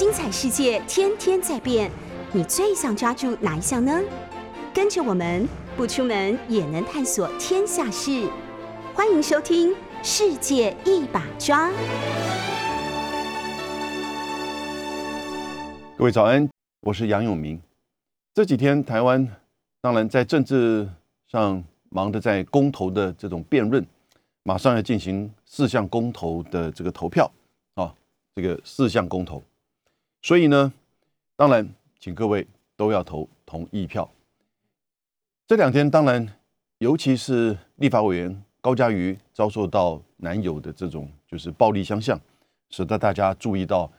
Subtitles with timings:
[0.00, 1.90] 精彩世界天天在变，
[2.32, 4.00] 你最想抓住哪一项呢？
[4.72, 8.26] 跟着我们不出门也能探索天下事，
[8.94, 9.68] 欢迎收听
[10.02, 11.68] 《世界一把抓》。
[15.98, 16.48] 各位早安，
[16.80, 17.60] 我是杨永明。
[18.32, 19.28] 这几天台湾
[19.82, 20.88] 当然在政治
[21.30, 23.86] 上忙着在公投的这种辩论，
[24.44, 27.30] 马上要进行四项公投的这个投票
[27.74, 27.94] 啊，
[28.34, 29.42] 这个四项公投。
[30.22, 30.72] 所以呢，
[31.36, 34.08] 当然请各位都要投同意票。
[35.46, 36.26] 这两天当然，
[36.78, 42.20] 尤其是立法委员高嘉瑜遭受到男友的这种就是暴力相向，
[42.68, 43.90] 使得大家注意到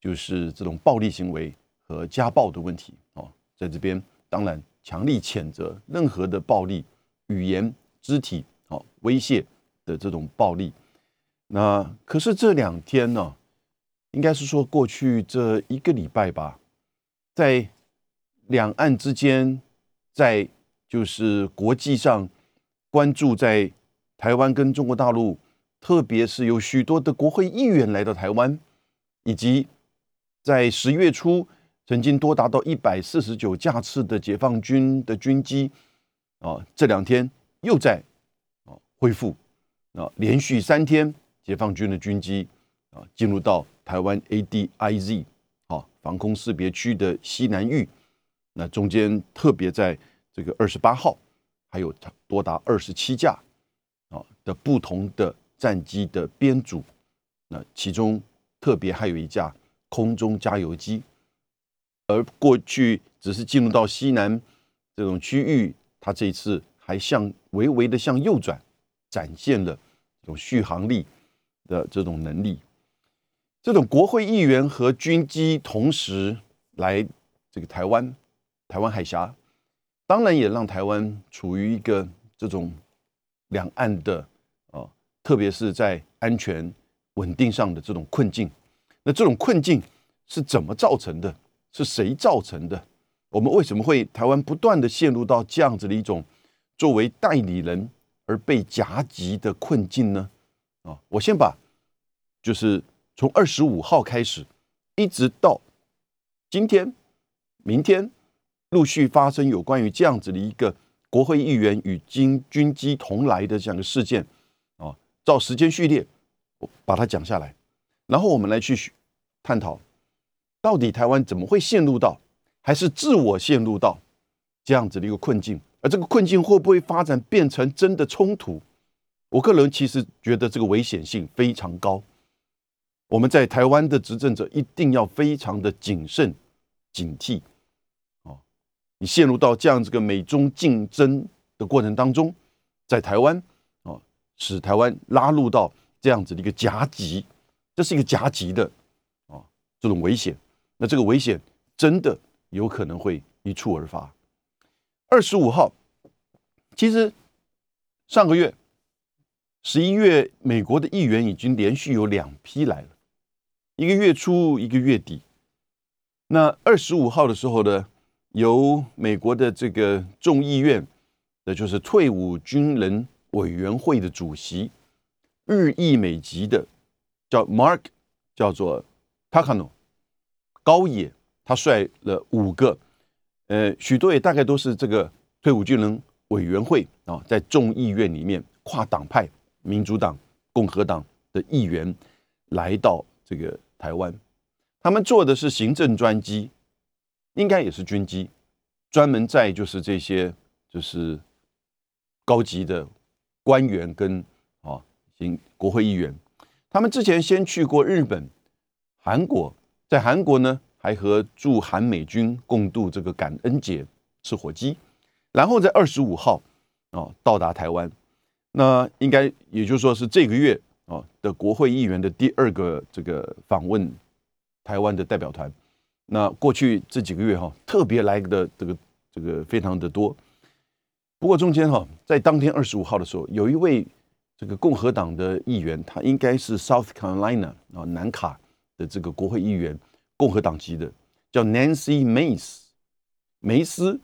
[0.00, 1.54] 就是这种暴力行为
[1.88, 6.84] 和家暴的问题哦，在这边当然强力谴责任何的暴力、
[7.28, 9.44] 语言、肢体、哦威胁
[9.84, 10.72] 的这种暴力。
[11.48, 13.34] 那可是这两天呢？
[14.12, 16.58] 应该是说，过去这一个礼拜吧，
[17.34, 17.68] 在
[18.48, 19.60] 两岸之间，
[20.12, 20.48] 在
[20.88, 22.28] 就是国际上
[22.90, 23.70] 关注在
[24.16, 25.38] 台湾跟中国大陆，
[25.80, 28.58] 特别是有许多的国会议员来到台湾，
[29.22, 29.68] 以及
[30.42, 31.46] 在十月初
[31.86, 35.70] 曾经多达到一百四十九架次的解放军的军机
[36.40, 38.02] 啊，这两天又在
[38.64, 39.36] 啊恢复
[39.92, 42.48] 啊，连续三天解放军的军机
[42.90, 43.66] 啊进入到。
[43.82, 45.24] 台湾 ADIZ
[45.66, 47.88] 啊防空识别区的西南域，
[48.52, 49.98] 那中间特别在
[50.32, 51.18] 这个二十八号，
[51.70, 51.92] 还有
[52.28, 53.36] 多达二十七架
[54.10, 56.84] 啊的不同的战机的编组，
[57.48, 58.22] 那其中
[58.60, 59.52] 特别还有一架
[59.88, 61.02] 空中加油机，
[62.06, 64.40] 而过去只是进入到西南
[64.94, 68.56] 这种区域，它这一次还向微微的向右转，
[69.08, 69.76] 展现了
[70.28, 71.04] 有续航力
[71.66, 72.56] 的这种能力。
[73.62, 76.34] 这种国会议员和军机同时
[76.76, 77.06] 来
[77.50, 78.16] 这个台湾，
[78.66, 79.34] 台湾海峡，
[80.06, 82.72] 当然也让台湾处于一个这种
[83.48, 84.26] 两岸的
[84.70, 84.88] 啊，
[85.22, 86.72] 特别是在安全
[87.14, 88.50] 稳定上的这种困境。
[89.02, 89.82] 那这种困境
[90.26, 91.34] 是怎么造成的？
[91.74, 92.82] 是谁造成的？
[93.28, 96.24] 我们为什么会台湾不断的陷入到这样子的一种
[96.78, 97.86] 作为代理人
[98.24, 100.30] 而被夹击的困境呢？
[100.84, 101.54] 啊，我先把
[102.42, 102.82] 就是。
[103.20, 104.46] 从二十五号开始，
[104.96, 105.60] 一直到
[106.48, 106.90] 今天、
[107.62, 108.10] 明天，
[108.70, 110.74] 陆续发生有关于这样子的一个
[111.10, 114.26] 国会议员与军军机同来的这样的事件
[114.78, 116.06] 啊，照时间序列，
[116.60, 117.54] 我把它讲下来，
[118.06, 118.90] 然后我们来去
[119.42, 119.78] 探讨，
[120.62, 122.18] 到底台湾怎么会陷入到，
[122.62, 123.98] 还是自我陷入到
[124.64, 125.60] 这样子的一个困境？
[125.82, 128.58] 而这个困境会不会发展变成真的冲突？
[129.28, 132.02] 我个人其实觉得这个危险性非常高。
[133.10, 136.32] 我们在台湾的执政者一定要非常的谨慎、
[136.92, 137.42] 警惕，
[138.22, 138.38] 哦，
[138.98, 141.26] 你陷入到这样子个美中竞争
[141.58, 142.32] 的过程当中，
[142.86, 143.42] 在台湾，
[143.82, 144.00] 哦，
[144.36, 147.26] 使台湾拉入到这样子的一个夹击，
[147.74, 148.70] 这是一个夹击的，
[149.26, 149.44] 哦，
[149.80, 150.36] 这种危险，
[150.76, 151.40] 那这个危险
[151.76, 152.16] 真的
[152.50, 154.08] 有可能会一触而发。
[155.08, 155.72] 二十五号，
[156.76, 157.12] 其实
[158.06, 158.54] 上个月
[159.64, 162.88] 十一月，美国的议员已经连续有两批来了。
[163.80, 165.22] 一个月初，一个月底，
[166.26, 167.86] 那二十五号的时候呢，
[168.32, 170.86] 由美国的这个众议院，
[171.46, 174.70] 那就是退伍军人委员会的主席，
[175.46, 176.66] 日裔美籍的，
[177.30, 177.80] 叫 Mark，
[178.36, 178.84] 叫做
[179.30, 179.70] Takano
[180.62, 181.10] 高野，
[181.42, 182.76] 他率了五个，
[183.46, 185.10] 呃，许多也大概都是这个
[185.40, 189.26] 退伍军人委员会啊，在众议院里面跨党派，
[189.62, 190.18] 民主党、
[190.52, 191.02] 共和党
[191.32, 191.94] 的议员
[192.50, 193.58] 来到这个。
[193.80, 194.14] 台湾，
[194.82, 196.50] 他们坐的是行政专机，
[197.32, 198.28] 应该也是军机，
[198.90, 200.34] 专门在就是这些
[200.68, 201.18] 就是
[202.26, 202.86] 高级的
[203.42, 204.22] 官员跟
[204.60, 204.84] 啊
[205.16, 206.14] 行国会议员，
[206.68, 208.28] 他们之前先去过日本、
[208.98, 209.56] 韩国，
[209.88, 213.86] 在韩国呢还和驻韩美军共度这个感恩节
[214.22, 214.76] 吃火鸡，
[215.32, 216.42] 然后在二十五号
[216.90, 217.90] 啊到达台湾，
[218.52, 220.60] 那应该也就说是这个月。
[220.90, 223.90] 哦的国会议员的第二个这个访问
[224.64, 225.50] 台湾的代表团，
[226.06, 228.76] 那过去这几个月哈特别来的这个
[229.12, 230.14] 这个非常的多，
[231.18, 233.86] 不过中间哈在当天二十五号的时候，有一位
[234.36, 238.38] 这个共和党的议员，他应该是 South Carolina 啊南卡
[238.76, 239.78] 的这个国会议员，
[240.16, 240.90] 共和党籍的，
[241.30, 242.62] 叫 Nancy Mace
[243.38, 244.00] 梅斯，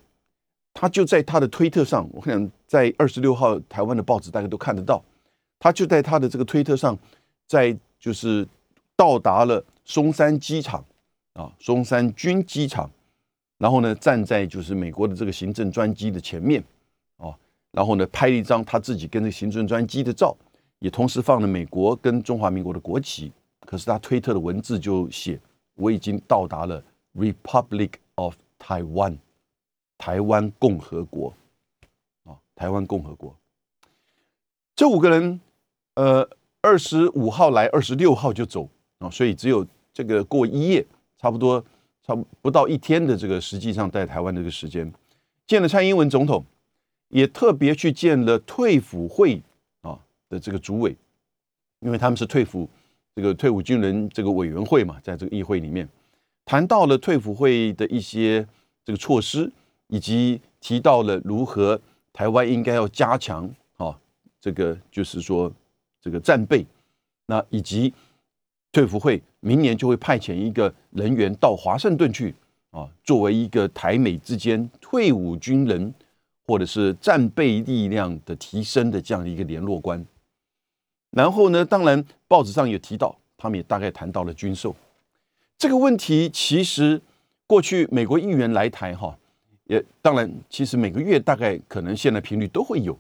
[0.73, 5.03] 他就在他的推特上，我想在二十六号台湾的报纸大家都看得到。
[5.59, 6.99] 他就在他的这个推特上，
[7.47, 8.47] 在就是
[8.95, 10.85] 到达了松山机场
[11.33, 12.91] 啊松山军机场，
[13.59, 16.63] 然后呢站在就是美国的这个行政专机的前面，
[17.17, 17.35] 哦，
[17.73, 20.37] 然后呢拍了一张他自己跟这行政专机的照，
[20.79, 23.33] 也同时放了美国跟中华民国的国旗。
[23.61, 25.41] 可是他推特的文字就写
[25.75, 26.81] ：“我已经到达了
[27.15, 29.19] Republic of Taiwan，
[29.99, 31.35] 台湾共和国。”
[32.23, 33.35] 啊，台湾共和国。
[34.77, 35.41] 这五个人，
[35.97, 36.27] 呃，
[36.61, 40.87] 二十五号来，二十六号就走啊，所以只有这个过一夜，
[41.19, 41.63] 差不多
[42.03, 44.91] 差不不到一天的这个实际上在台湾的这个时间，
[45.47, 46.45] 见了蔡英文总统，
[47.09, 49.43] 也特别去见了退辅会
[49.81, 49.99] 啊
[50.29, 50.95] 的这个主委，
[51.81, 52.69] 因为他们是退辅
[53.15, 55.89] 这个退伍军人这个委员会嘛，在这个议会里面
[56.45, 58.47] 谈到了退辅会的一些
[58.85, 59.51] 这个措施，
[59.89, 61.81] 以及提到了如何
[62.13, 63.99] 台湾应该要加强啊。
[64.39, 65.51] 这个就是说，
[66.07, 66.65] 这个战备，
[67.27, 67.93] 那以及
[68.71, 72.33] 退服会明年就会派遣一个人员到华盛顿去
[72.71, 75.93] 啊，作为一个台美之间退伍军人
[76.47, 80.07] 或者是战备力量的提升的这样的一个联络官。
[81.11, 84.77] 然后呢，当然报纸上也提到，他们也大概谈到了军售
[85.59, 86.29] 这个问题。
[86.29, 87.03] 其实
[87.49, 89.19] 过去美国议员来台哈，
[89.65, 92.97] 也当然其实每个月大概可能现在频率都会有。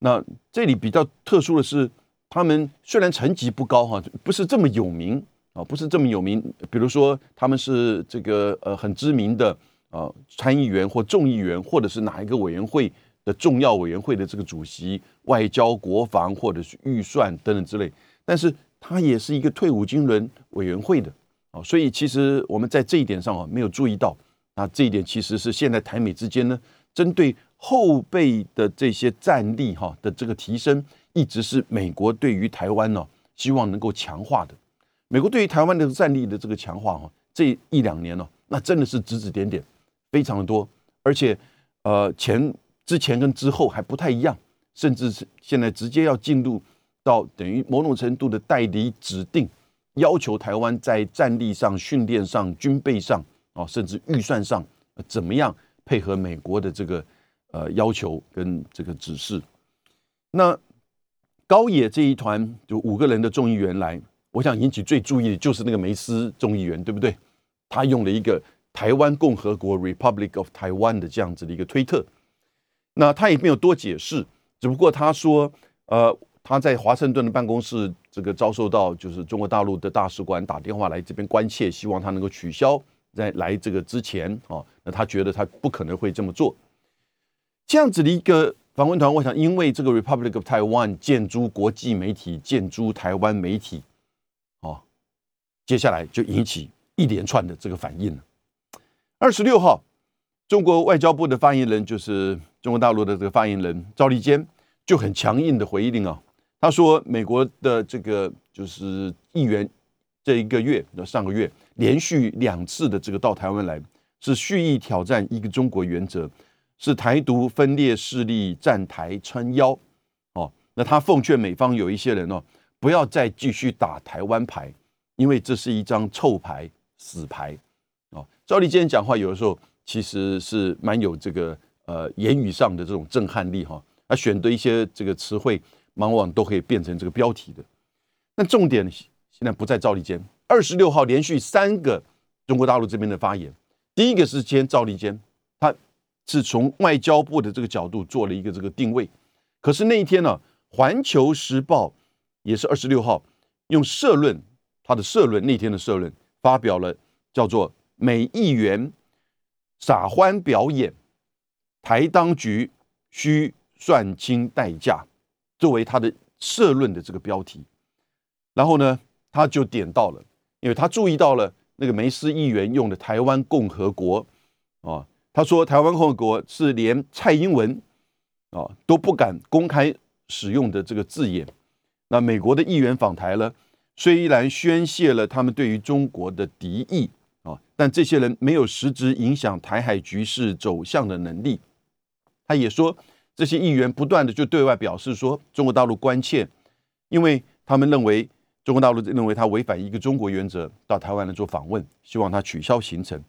[0.00, 1.90] 那这里比较特殊的是，
[2.30, 5.22] 他们虽然成绩不高哈，不是这么有名
[5.54, 6.42] 啊，不是这么有名。
[6.70, 9.56] 比如说，他们是这个呃很知名的
[9.90, 12.92] 啊参议员或众议员，或者是哪一个委员会
[13.24, 17.90] 的重要委员会的这个主席，外交、国防或者是预算等等之类。
[18.24, 21.10] 但是他也是一个退伍军人委员会的
[21.52, 24.16] 啊，所以其实我们在这一点上啊没有注意到。
[24.54, 26.60] 那这一点其实是现在台美之间呢，
[26.94, 27.34] 针对。
[27.60, 30.80] 后备的这些战力哈的这个提升，
[31.18, 33.04] 一直是美国对于台湾呢
[33.34, 34.54] 希望能够强化的。
[35.08, 39.60] 美国对于台湾的战力的这个强化哈，这一两年呢，那真的是指指点点，
[40.12, 40.68] 非常的多。
[41.02, 41.36] 而且
[41.82, 42.54] 呃前
[42.86, 44.36] 之前跟之后还不太一样，
[44.74, 46.62] 甚至是现在直接要进入
[47.02, 49.48] 到等于某种程度的代理指定，
[49.94, 53.20] 要求台湾在战力上、训练上、军备上
[53.54, 54.64] 啊，甚至预算上
[55.08, 55.52] 怎么样
[55.84, 57.04] 配合美国的这个。
[57.50, 59.40] 呃，要求跟这个指示，
[60.30, 60.54] 那
[61.48, 63.98] 高野这一团就五个人的众议员来，
[64.30, 67.16] 我想引起最注意的就是那个梅斯众议员，对不对？
[67.70, 68.40] 他用了一个
[68.70, 72.04] 台湾共和国 （Republic of Taiwan） 的这样子的一个推特，
[72.94, 74.24] 那他也没有多解释，
[74.60, 75.50] 只不过他说，
[75.86, 82.78] 呃，他在华盛顿的办公室这个遭受到就是中国大陆的大使馆打电话来这边关切，希望他能够取消
[83.14, 86.54] 在来这个之前啊，那他觉得他不可能会这么做。
[87.66, 93.82] 这样子的一个访问团，我想因为这个 Republic of Taiwan 建筑国际媒体、建筑台湾媒体，
[94.60, 94.80] 哦，
[95.66, 98.24] 接下来就引起一连串的这个反应了。
[99.18, 99.82] 二十六号，
[100.46, 104.46] 中国外交部的发言人，就是中国大陆的这个发言人赵立坚，
[104.86, 106.22] 就很强硬的回应啊，
[106.60, 109.68] 他说美国的这个就是议员
[110.22, 113.82] 这一个月上个月连续两次的这个到台湾来，
[114.20, 116.30] 是蓄意挑战一个中国原则。
[116.78, 119.76] 是台独分裂势力站台撑腰，
[120.34, 122.40] 哦，那他奉劝美方有一些人哦，
[122.78, 124.72] 不要再继续打台湾牌，
[125.16, 127.58] 因为这是一张臭牌、死牌，
[128.10, 128.24] 哦。
[128.46, 135.60] 赵立坚讲话有的时候其实是蛮有这个呃言语上的这种震撼力哈，他选的一些这个词汇，
[135.94, 137.64] 往往都可以变成这个标题的。
[138.36, 142.00] 那重点现在不在赵立坚，二十六号连续三个
[142.46, 143.52] 中国大陆这边的发言，
[143.96, 145.18] 第一个是先赵立坚。
[146.30, 149.08] 是从外交部的这个角度做了一个这个定位，
[149.62, 150.38] 可是那一天呢，
[150.76, 151.86] 《环球时报》
[152.42, 153.22] 也是二十六号
[153.68, 154.38] 用社论，
[154.84, 156.94] 他的社论那天的社论发表了，
[157.32, 158.92] 叫做“美议员
[159.80, 160.92] 撒欢表演，
[161.80, 162.70] 台当局
[163.08, 165.02] 需算清代价”
[165.58, 167.64] 作为他的社论的这个标题。
[168.52, 169.00] 然后呢，
[169.32, 170.22] 他就点到了，
[170.60, 174.26] 因为他注意到了那个梅斯议员用的“台湾共和国”
[174.82, 175.06] 啊。
[175.38, 177.80] 他说：“台湾共和国是连蔡英文
[178.50, 179.94] 啊都不敢公开
[180.28, 181.46] 使用的这个字眼。
[182.08, 183.54] 那美国的议员访台了，
[183.94, 187.08] 虽然宣泄了他们对于中国的敌意
[187.44, 191.60] 啊，但这些人没有实质影响台海局势走向的能力。
[192.44, 192.96] 他也说，
[193.36, 196.48] 这些议员不断的就对外表示说，中国大陆关切，
[197.10, 198.28] 因为他们认为
[198.64, 203.22] 中国大陆认为他违反一个中国原则，到台湾来做访问，希望他取消行程。”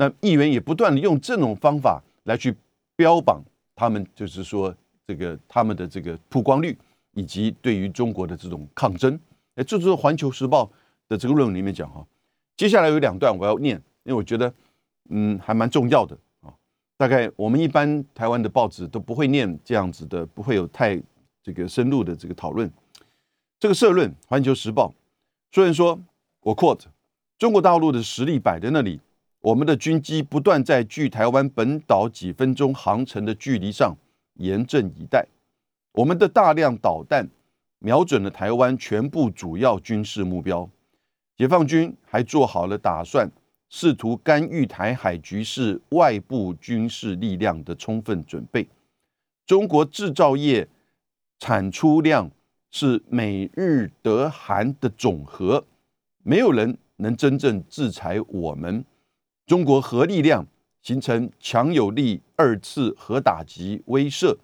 [0.00, 2.54] 那议员也不断的用这种方法来去
[2.94, 3.42] 标榜
[3.74, 4.72] 他们，就是说
[5.04, 6.78] 这个他们的这个曝光率
[7.14, 9.18] 以及对于中国的这种抗争。
[9.56, 10.64] 哎，这就是《环球时报》
[11.08, 12.06] 的这个论文里面讲哈，
[12.56, 13.74] 接下来有两段我要念，
[14.04, 14.54] 因为我觉得
[15.10, 16.54] 嗯还蛮重要的啊。
[16.96, 21.00] 大概我们一般台湾的报纸都不会念这样子的，不会有太
[21.42, 22.70] 这个深入的这个讨论。
[23.58, 24.88] 这个社论《环球时报》
[25.50, 25.98] 虽然说，
[26.42, 26.84] 我 quote
[27.36, 29.00] 中国大陆的实力摆在那里，
[29.40, 33.96] 我们的军机不断在距台湾本岛几分钟航程的距离上
[34.34, 35.26] 严阵以待，
[35.92, 37.28] 我们的大量导弹
[37.78, 40.68] 瞄准了台湾全部主要军事目标。
[41.36, 43.30] 解放军还做好了打算，
[43.68, 48.68] 试图干预台海局势外部军事力量的充分准备。
[49.46, 50.66] 中国制造业
[51.38, 52.28] 产出量
[52.72, 55.64] 是美日德韩的总和，
[56.24, 58.84] 没有人能真正制裁我们。
[59.48, 60.46] 中国核力量
[60.82, 64.36] 形成强有力二次核打击威慑，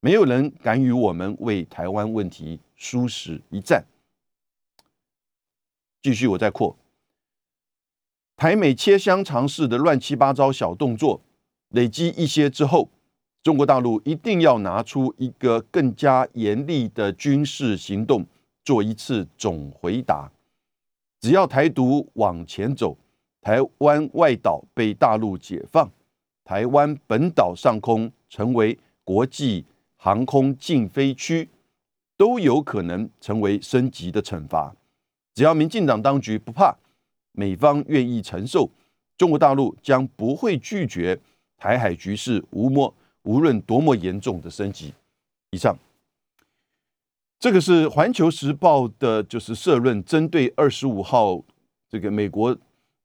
[0.00, 3.84] 没有人敢与我们为台湾问题殊死一战。
[6.02, 6.76] 继续，我再扩。
[8.36, 11.20] 台美切香肠式的乱七八糟小动作
[11.68, 12.88] 累积一些之后，
[13.44, 18.26] 中国大陆一定要拿出一个更加严厉的军事行动，
[18.64, 20.32] 做一次总回答。
[21.20, 22.96] 只要台独往前走，
[23.40, 25.90] 台湾外岛被大陆解放，
[26.44, 29.64] 台湾本岛上空成为国际
[29.96, 31.48] 航空禁飞区，
[32.16, 34.74] 都有可能成为升级的惩罚。
[35.34, 36.76] 只要民进党当局不怕，
[37.32, 38.68] 美方愿意承受，
[39.16, 41.18] 中国大陆将不会拒绝
[41.56, 44.92] 台海局势无莫无论多么严重的升级。
[45.52, 45.74] 以上，
[47.38, 51.42] 这个是《环球时报》的，就是社论，针对二十五号
[51.88, 52.56] 这个美国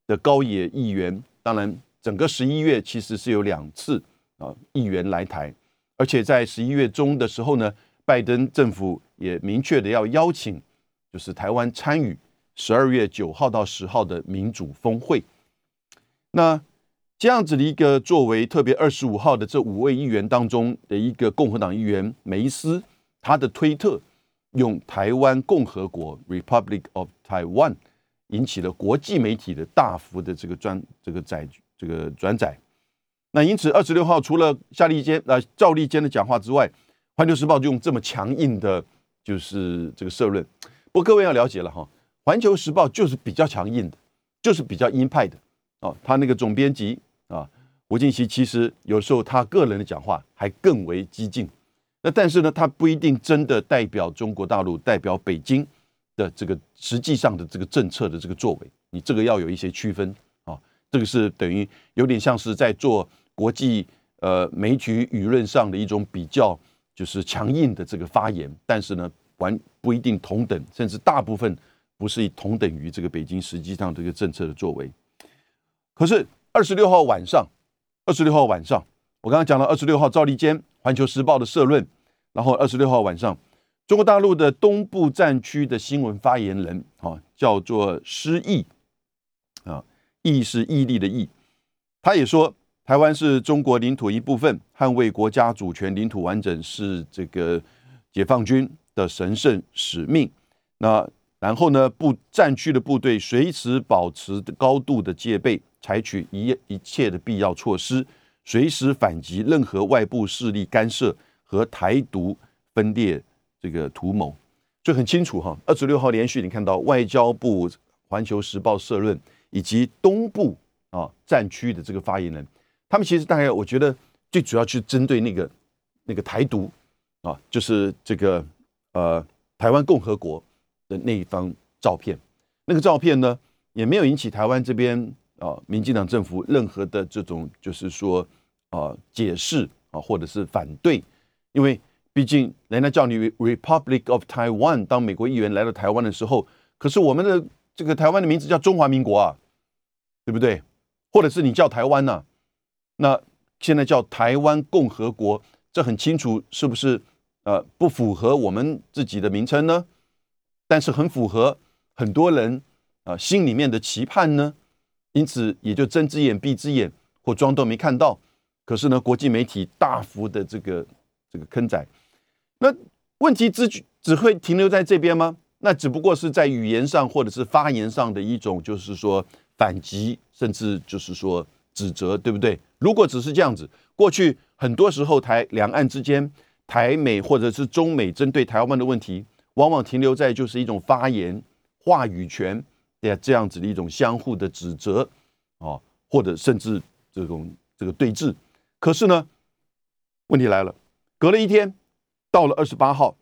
[0.06, 1.22] 的高野议员。
[1.42, 4.02] 当然，整个十一月其实是有两次
[4.38, 5.54] 啊议员来台，
[5.96, 7.72] 而且在十一月中的时候呢，
[8.04, 10.60] 拜登政府也明确的要邀请。
[11.12, 12.18] 就是台湾参与
[12.56, 15.24] 十二月九号到十号的民主峰会，
[16.32, 16.60] 那
[17.18, 22.82] 这样子的一个作为，特别二十五号的这五位议员当中的一个共和党议员梅斯，
[23.22, 23.98] 他的推特
[24.52, 27.76] 用台湾共和国 （Republic of Taiwan）
[28.28, 32.58] 引起了国际媒体的大幅的这个转这个载这个转载。
[33.32, 36.66] 那因此二十六号除了夏立坚呃赵立坚的讲话之外，
[37.16, 38.82] 《环球时报》就用这么强硬的，
[39.22, 40.44] 就是这个社论。
[40.92, 41.82] 不过各位要了解了哈，
[42.24, 43.98] 《环球时报》就是比较强硬的，
[44.40, 45.36] 就是比较鹰派的
[45.80, 45.94] 哦。
[46.02, 47.48] 他那个总编辑啊，
[47.88, 51.48] 吴敬熙，其实有时候他个人的讲话还更为激进。
[52.02, 55.66] 那但是呢，他不一定真的代表中国大陆、代表北京
[56.16, 58.70] 的这个实际上的这个政策的这个作为。
[58.90, 60.58] 你这个要有一些区分啊。
[60.90, 63.86] 这个是等于有点像是在做国际
[64.20, 66.58] 呃媒体舆论上的一种比较，
[66.94, 68.50] 就是强硬的这个发言。
[68.66, 69.10] 但是呢。
[69.38, 71.54] 完不一定同等，甚至大部分
[71.98, 74.90] 不是同等于这个北京实际上这个政策的作为。
[75.92, 77.46] 可是二十六号晚上，
[78.06, 78.82] 二十六号晚上，
[79.20, 81.86] 我刚刚讲了二十六号赵立坚《环球时报》的社论，
[82.32, 83.36] 然后二十六号晚上，
[83.86, 88.64] 中国大陆的东部战区的新闻发言人啊，叫做施毅
[89.64, 89.84] 啊，
[90.22, 91.28] 毅是毅力的毅，
[92.02, 97.62] 他也说台湾是中国领土一部分，捍卫国家主权、领土完整是这个
[98.12, 98.70] 解放军。
[98.96, 100.26] 的神圣使命，
[100.78, 101.06] 那
[101.38, 101.86] 然后呢？
[101.90, 108.06] 部战区的部队随时保持高度的戒备，采取一一切的必要措施，
[108.46, 111.14] 随时反击任何外部势力干涉
[111.44, 112.34] 和台独
[112.72, 113.22] 分裂
[113.66, 114.32] 这个图谋。
[114.82, 115.58] 就很清楚哈。
[115.66, 117.68] 二十六号连续你看到外交部、
[118.08, 119.18] 环球时报社论
[119.50, 120.56] 以及东部
[120.90, 122.46] 啊战区的这个发言人，
[122.88, 123.94] 他们其实大概我觉得
[124.30, 125.50] 最主要去针对那个
[126.04, 126.70] 那个台独
[127.22, 128.44] 啊，就是这个。
[128.92, 129.22] 呃，
[129.58, 130.42] 台湾共和国
[130.88, 132.18] 的那一张照片，
[132.64, 133.38] 那个照片呢，
[133.74, 134.98] 也没有引起台湾这边
[135.38, 138.26] 啊，民进党政府任何的这种就是说
[138.70, 141.04] 啊解释啊，或者是反对，
[141.52, 141.78] 因为
[142.16, 146.46] 毕竟人家叫你 Republic of Taiwan，当美国议员来到台湾的时候，
[146.78, 147.44] 可是我们的
[147.74, 149.36] 这个台湾的名字叫中华民国啊，
[150.24, 150.62] 对不对？
[151.12, 152.24] 或者是你叫台湾呐，
[152.96, 153.20] 那
[153.60, 157.02] 现在叫台湾共和国，这很清楚是不是？
[157.44, 159.84] 呃，不符合我们自己的名称呢，
[160.66, 161.58] 但是很符合
[161.94, 162.62] 很多人
[163.04, 164.54] 啊心里面的期盼呢，
[165.12, 168.18] 因此也就睁只眼闭只眼或装都没看到。
[168.64, 170.84] 可是呢，国际媒体大幅的这个
[171.30, 171.86] 这个坑仔，
[172.58, 172.74] 那
[173.18, 173.68] 问题只
[174.02, 175.36] 只会停留在这边吗？
[175.58, 179.24] 那只不过是在语言上或者是发言上的一种，就是说
[179.56, 182.58] 反击，甚至就是说指责，对不对？
[182.78, 186.32] 如果只是这样子，过去很多时候台两岸之间。
[186.68, 191.40] 台美或者是中美针对台湾的问题，往往停留在就是一种发言
[191.78, 192.60] 话语权
[193.00, 195.08] 的这样子的一种相互的指责
[195.58, 196.82] 啊，或者甚至
[197.12, 197.48] 这种
[197.78, 198.34] 这个对峙。
[198.80, 199.24] 可是呢，
[200.26, 200.74] 问题来了，
[201.18, 201.72] 隔了一天，
[202.36, 203.16] 到了二十八号，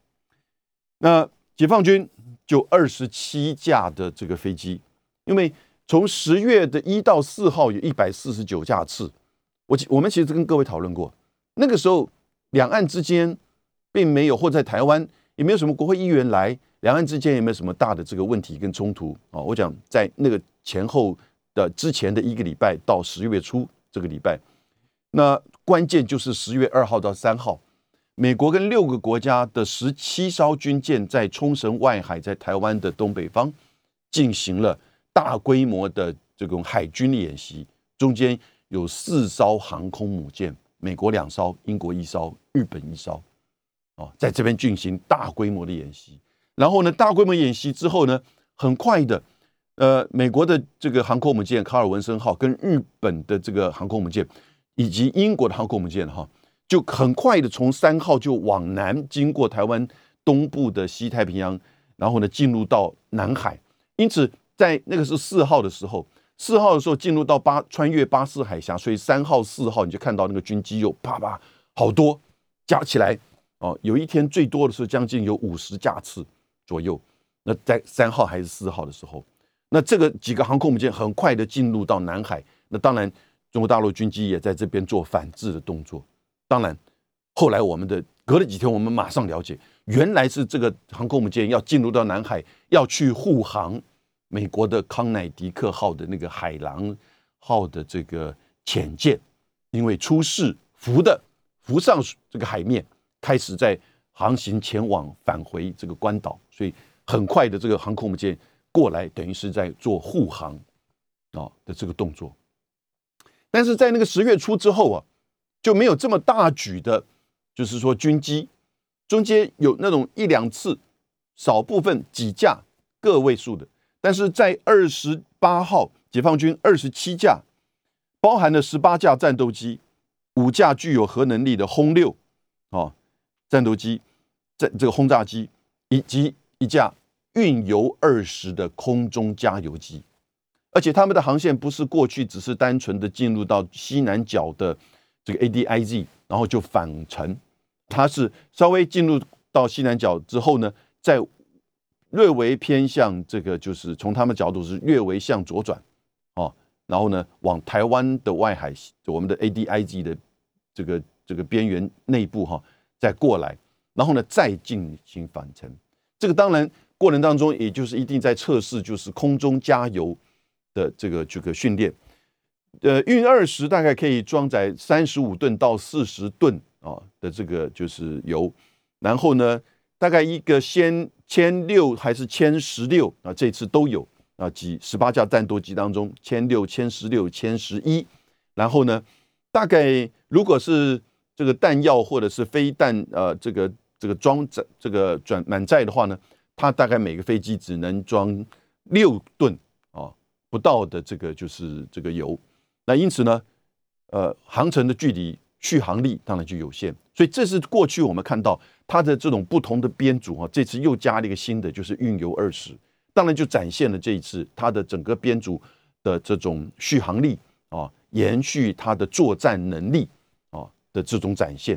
[0.98, 2.10] 那解放军
[2.44, 4.80] 就二十七架的这个飞机，
[5.26, 5.52] 因为
[5.86, 9.08] 从十月的一到四号有一百四十九架次，
[9.66, 11.14] 我我们其实跟各位讨论过，
[11.54, 12.10] 那个时候
[12.50, 13.38] 两岸之间
[13.92, 15.06] 并没有或在台湾
[15.36, 16.58] 也没有什么国会议员来。
[16.80, 19.40] 两岸之间也没有什么大的这个问题跟冲突啊？
[19.40, 21.16] 我讲在那个前后
[21.54, 24.38] 的之前的一个礼拜到十月初这个礼拜，
[25.12, 27.58] 那关键就是十月二号到三号，
[28.16, 33.52] 美国跟六个国家的十七艘军舰在冲绳外海，在台湾的东北方
[34.12, 34.78] 进行了
[35.12, 37.66] 大规模的这种海军演习，
[37.98, 43.20] 中间有四艘航空母舰，美国两艘，英国一艘，日本一艘，
[43.96, 46.18] 哦，在这边进行大规模的演习。
[46.54, 48.20] 然后呢，大规模演习之后呢，
[48.54, 49.20] 很快的，
[49.74, 54.24] 呃，美国的这个航空母舰卡尔文森号跟日本的这个航空母舰，
[54.76, 56.28] 以及英国的航空母舰哈，
[56.68, 59.86] 就很快的从三号就往南经过台湾
[60.24, 61.58] 东部的西太平洋，
[61.96, 63.58] 然后呢进入到南海。
[63.96, 66.06] 因此，在那个是四号的时候，
[66.38, 71.40] 四号的时候进入到巴穿越巴士海峡，所以三号、四号你就看到那个军机又啪啪
[71.74, 72.20] 好多
[72.66, 73.18] 加起来
[73.58, 76.24] 哦，有一天最多的时候将近有五十架次。
[76.66, 76.98] 左右，
[77.42, 79.22] 那在三号还是四号的时候，
[79.68, 83.12] 那这个几个航空母舰很快的进入到南海，那当然
[83.52, 86.02] 中国大陆军机也在这边做反制的动作。
[86.46, 86.76] 当然，
[87.34, 93.80] 后来我们的隔了几天，我们马上了解，原来是这个航空母舰要进入到南海，要去护航
[94.28, 96.96] 美国的康乃狄克号的那个海狼
[97.38, 98.34] 号的这个
[98.64, 99.18] 潜舰，
[99.70, 101.20] 因为出事浮的
[101.62, 102.84] 浮上这个海面，
[103.20, 103.78] 开始在。
[104.16, 106.72] 航行前往返回这个关岛，所以
[107.04, 108.38] 很快的这个航空母舰
[108.70, 110.54] 过来，等于是在做护航
[111.32, 112.32] 啊的这个动作。
[113.50, 115.02] 但是在那个十月初之后啊，
[115.64, 117.02] 就没有这么大举的，
[117.54, 118.50] 就是说军机
[119.08, 120.78] 中间有那种一两次，
[121.34, 122.60] 少部分几架
[123.00, 123.66] 个位数的，
[123.98, 127.40] 但是在二十八号，解放军二十七架，
[128.20, 129.80] 包含了十八架战斗机，
[130.34, 132.14] 五架具有核能力的轰六
[132.68, 132.92] 啊。
[133.48, 134.02] 战斗机、
[134.58, 135.48] 在这个轰炸机
[135.88, 136.92] 以及一架
[137.34, 140.02] 运油二十的空中加油机，
[140.72, 144.76] 而且他们的航线不是过去只是单纯的进入到西南角的
[145.24, 147.36] 这个 ADIZ，然后就返程，
[147.88, 151.18] 它是稍微进入到西南角之后呢，在
[152.10, 155.80] 略微偏向这个，就是从他们角度是略微向左转，
[156.34, 156.54] 哦，
[156.86, 158.72] 然后呢往台湾的外海，
[159.06, 160.16] 我们的 ADIZ 的
[160.72, 162.62] 这个这个边缘内部哈。
[163.00, 163.54] 再过来，
[163.92, 165.70] 然后呢，再进行返程。
[166.18, 170.16] 这个当然过程当中，也就是一定在测试，就是空中加油
[170.72, 171.92] 的这个这个训练。
[172.80, 178.52] 呃，运二十大概可以装载三十五吨到四十吨啊的这个就是油。
[179.00, 179.60] 然后呢，
[179.98, 183.32] 大概一个先千六还是千十六啊？
[183.32, 184.06] 这次都有
[184.36, 188.06] 啊，几十八架战斗机当中，千六、千十六、千十一。
[188.54, 189.02] 然后呢，
[189.50, 191.00] 大概如果是
[191.36, 196.18] 这个弹药或者是飞弹，呃，这个这个装载这个转满载的话呢，
[196.56, 198.44] 它大概每个飞机只能装
[198.84, 199.58] 六吨
[199.90, 200.12] 啊
[200.48, 202.38] 不到的这个就是这个油。
[202.86, 203.40] 那因此呢，
[204.08, 206.94] 呃，航程的距离续航力当然就有限。
[207.14, 212.72] 所以这是过去我们看到它的这种不同的编组啊，这次又加了一个新的，就是运油二十，
[213.12, 215.60] 当然就展现了这一次它的整个编组
[216.02, 220.08] 的这种续航力啊，延续它的作战能力
[220.50, 220.68] 啊。
[220.92, 221.76] 的这种展现，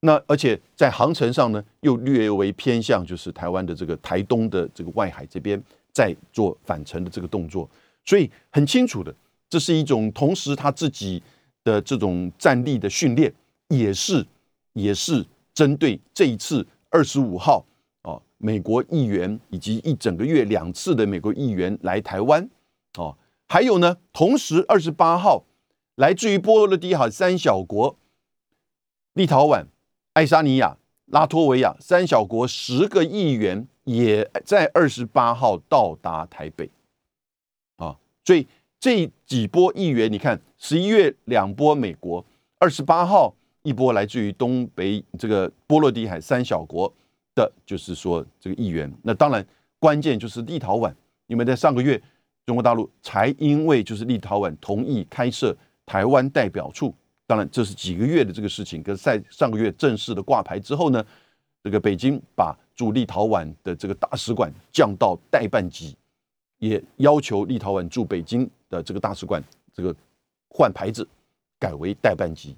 [0.00, 5.62] 那而且在航程上呢，又略微偏向就是台湾的这个台东的这个外海这边
[5.92, 7.68] 在做返程的这个动作，
[8.06, 9.14] 所以很清楚的，
[9.54, 11.22] 这是一种同时他自己
[11.62, 13.32] 的这种战力的训练，
[13.68, 14.26] 也是
[14.72, 17.64] 也是针对这一次二十五号
[18.02, 22.50] 啊，美国议员以及一整个月两次的美国议员来台湾
[22.96, 25.44] 哦，还有呢，同时二十八号
[25.94, 27.96] 来自于波罗的海三小国。
[29.12, 29.66] 立陶宛、
[30.14, 36.68] 爱沙尼亚、拉脱维亚三小国十个议员也在二十八号到达台北，
[37.76, 38.48] 啊，所以
[38.84, 42.22] 这几波议员，你看十一月两波美国，
[42.58, 46.92] 二十八号一波来自于东北这个波罗的海三小国
[47.34, 48.92] 的，就是说这个议员。
[49.02, 49.42] 那当然
[49.78, 50.92] 关键就是立陶宛，
[51.28, 51.98] 因为在上个月
[52.44, 56.94] 中国大陆才因为就是立陶宛同意开设台湾代表处。
[57.26, 58.82] 当然，这是几个月的这个事情。
[58.82, 61.02] 可是，在上个月正式的挂牌之后呢，
[61.62, 65.96] 这个北京把驻立陶宛的这个大使馆降到代办级，
[66.58, 69.94] 也要求立陶宛驻北京的这个大使馆这个
[70.48, 71.06] 换牌子，
[71.58, 72.56] 改为代办机。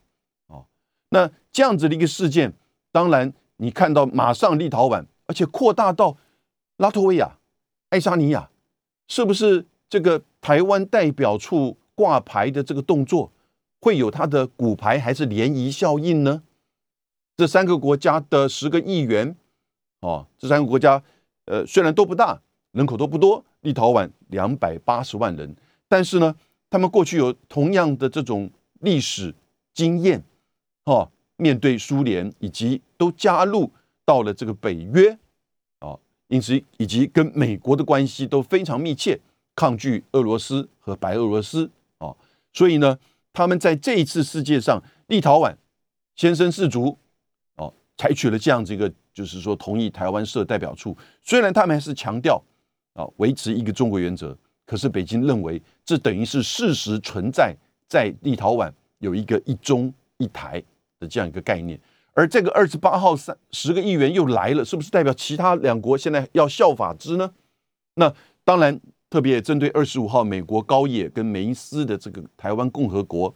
[0.49, 0.65] 哦，
[1.11, 2.53] 那这样子的一个事件，
[2.91, 6.17] 当然你看到马上立陶宛，而且扩大到
[6.79, 7.39] 拉脱维亚、
[7.91, 8.51] 爱沙尼亚，
[9.09, 13.33] 是不是这个台湾代表处挂牌的这个动作，
[13.81, 16.43] 会有它的骨牌还是涟漪效应呢？
[17.37, 19.37] 这三个国家的十个议员，
[20.01, 21.03] 哦，这三个国家，
[21.45, 22.41] 呃，虽然都不大，
[22.73, 25.55] 人口都不多，立陶宛两百八十万人，
[25.89, 26.35] 但是呢，
[26.69, 29.35] 他们过去有同样的这种历史
[29.75, 30.23] 经验，
[30.85, 33.71] 哦，面对苏联以及都加入
[34.05, 35.19] 到了这个北约，
[35.79, 35.97] 啊，
[36.29, 39.21] 因此以及跟美国的关系都非常密切，
[39.55, 42.15] 抗拒俄罗斯和白俄罗斯，啊，
[42.53, 42.99] 所以呢，
[43.33, 45.55] 他们在这一次世界上，立陶宛
[46.15, 46.99] 先声士卒。
[47.99, 50.95] 采取了这样子一个，就是说同意台湾设代表处。
[51.23, 52.39] 虽然他们还是强调
[52.93, 57.57] 啊维持一个中国原则，可是北京认为这等于是事实存在
[57.89, 60.63] 在立陶宛有一个一中一台
[60.99, 61.81] 的这样一个概念。
[62.13, 67.33] 而这个二十八号三十个议员又来了，是不是代表其他两国现在要效法之呢？
[67.95, 73.35] 那当然，特别针对二十五号美国高野跟梅斯的这个台湾共和国。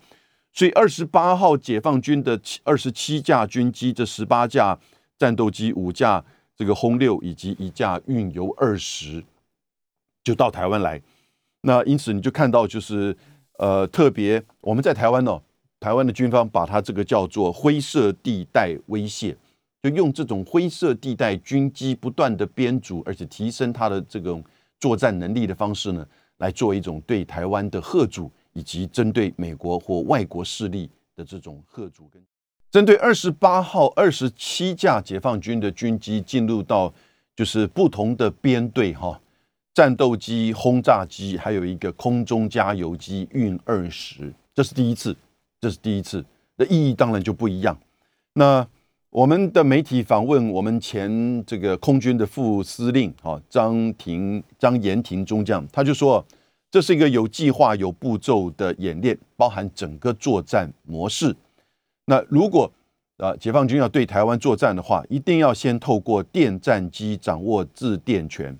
[0.52, 4.76] 所以二十八号解放军的七二十七架军机，这十八架
[5.16, 6.24] 战斗机、五架
[6.56, 9.22] 这个轰六以及一架运油二十，
[10.24, 11.00] 就到台湾来。
[11.62, 13.16] 那因此你就看到，就是
[13.58, 15.40] 呃，特别我们在台湾呢，
[15.78, 19.36] 台湾的军方把它这个叫做灰色地带威胁，
[19.82, 24.44] 就用这种灰色地带军机不断的编组，而且提升它的这种
[24.78, 26.06] 作战能力的方式呢，
[26.38, 28.30] 来做一种对台湾的贺阻。
[28.52, 32.20] 以及针对美国或外国势力的这种贺阻，跟
[32.68, 36.92] 针对二十八号二十七架解放军的军机进入到
[37.36, 39.20] 就是不同的编队哈，
[39.80, 45.16] 战斗机、轰炸机，还有一个空中加油机运二十，这是第一次，
[45.58, 46.22] 这是第一次，
[46.56, 47.74] 那意义当然就不一样。
[48.34, 48.66] 那
[49.08, 56.22] 我们的媒体访问我们前这个空军的副司令啊张廷张延廷中将，他就说。
[56.72, 61.34] 这是一个有计划、有步骤的演练，包含整个作战模式。
[62.04, 62.70] 那如果
[63.16, 68.56] 啊，解放军要对台湾作战的话，一定要先透过电战机掌握制电权。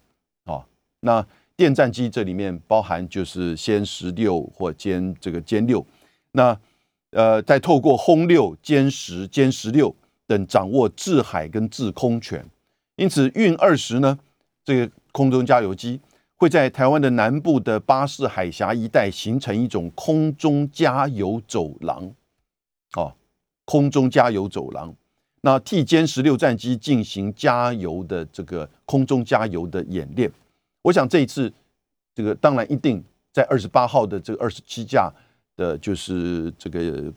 [1.01, 5.87] 那电战机这里面包含就是歼十六或歼这个歼六，
[6.33, 6.59] 那
[7.11, 9.95] 呃，再透过轰六、歼十、歼十六
[10.27, 12.45] 等掌握制海跟制空权。
[12.97, 14.19] 因此，运二十呢，
[14.65, 16.01] 这个空中加油机。
[16.37, 22.11] 会在台湾的南部的巴士海峡一带形成一种空中加油走廊，
[22.97, 23.13] 哦，
[23.67, 24.95] 空中加油走廊，
[25.43, 30.33] 那替歼十六战机进行加油的这个空中加油的演练。
[30.83, 31.53] 我想这一次，
[32.15, 35.13] 这个当然一定在二十八号的这个二十七架
[35.57, 37.13] 的，就是这个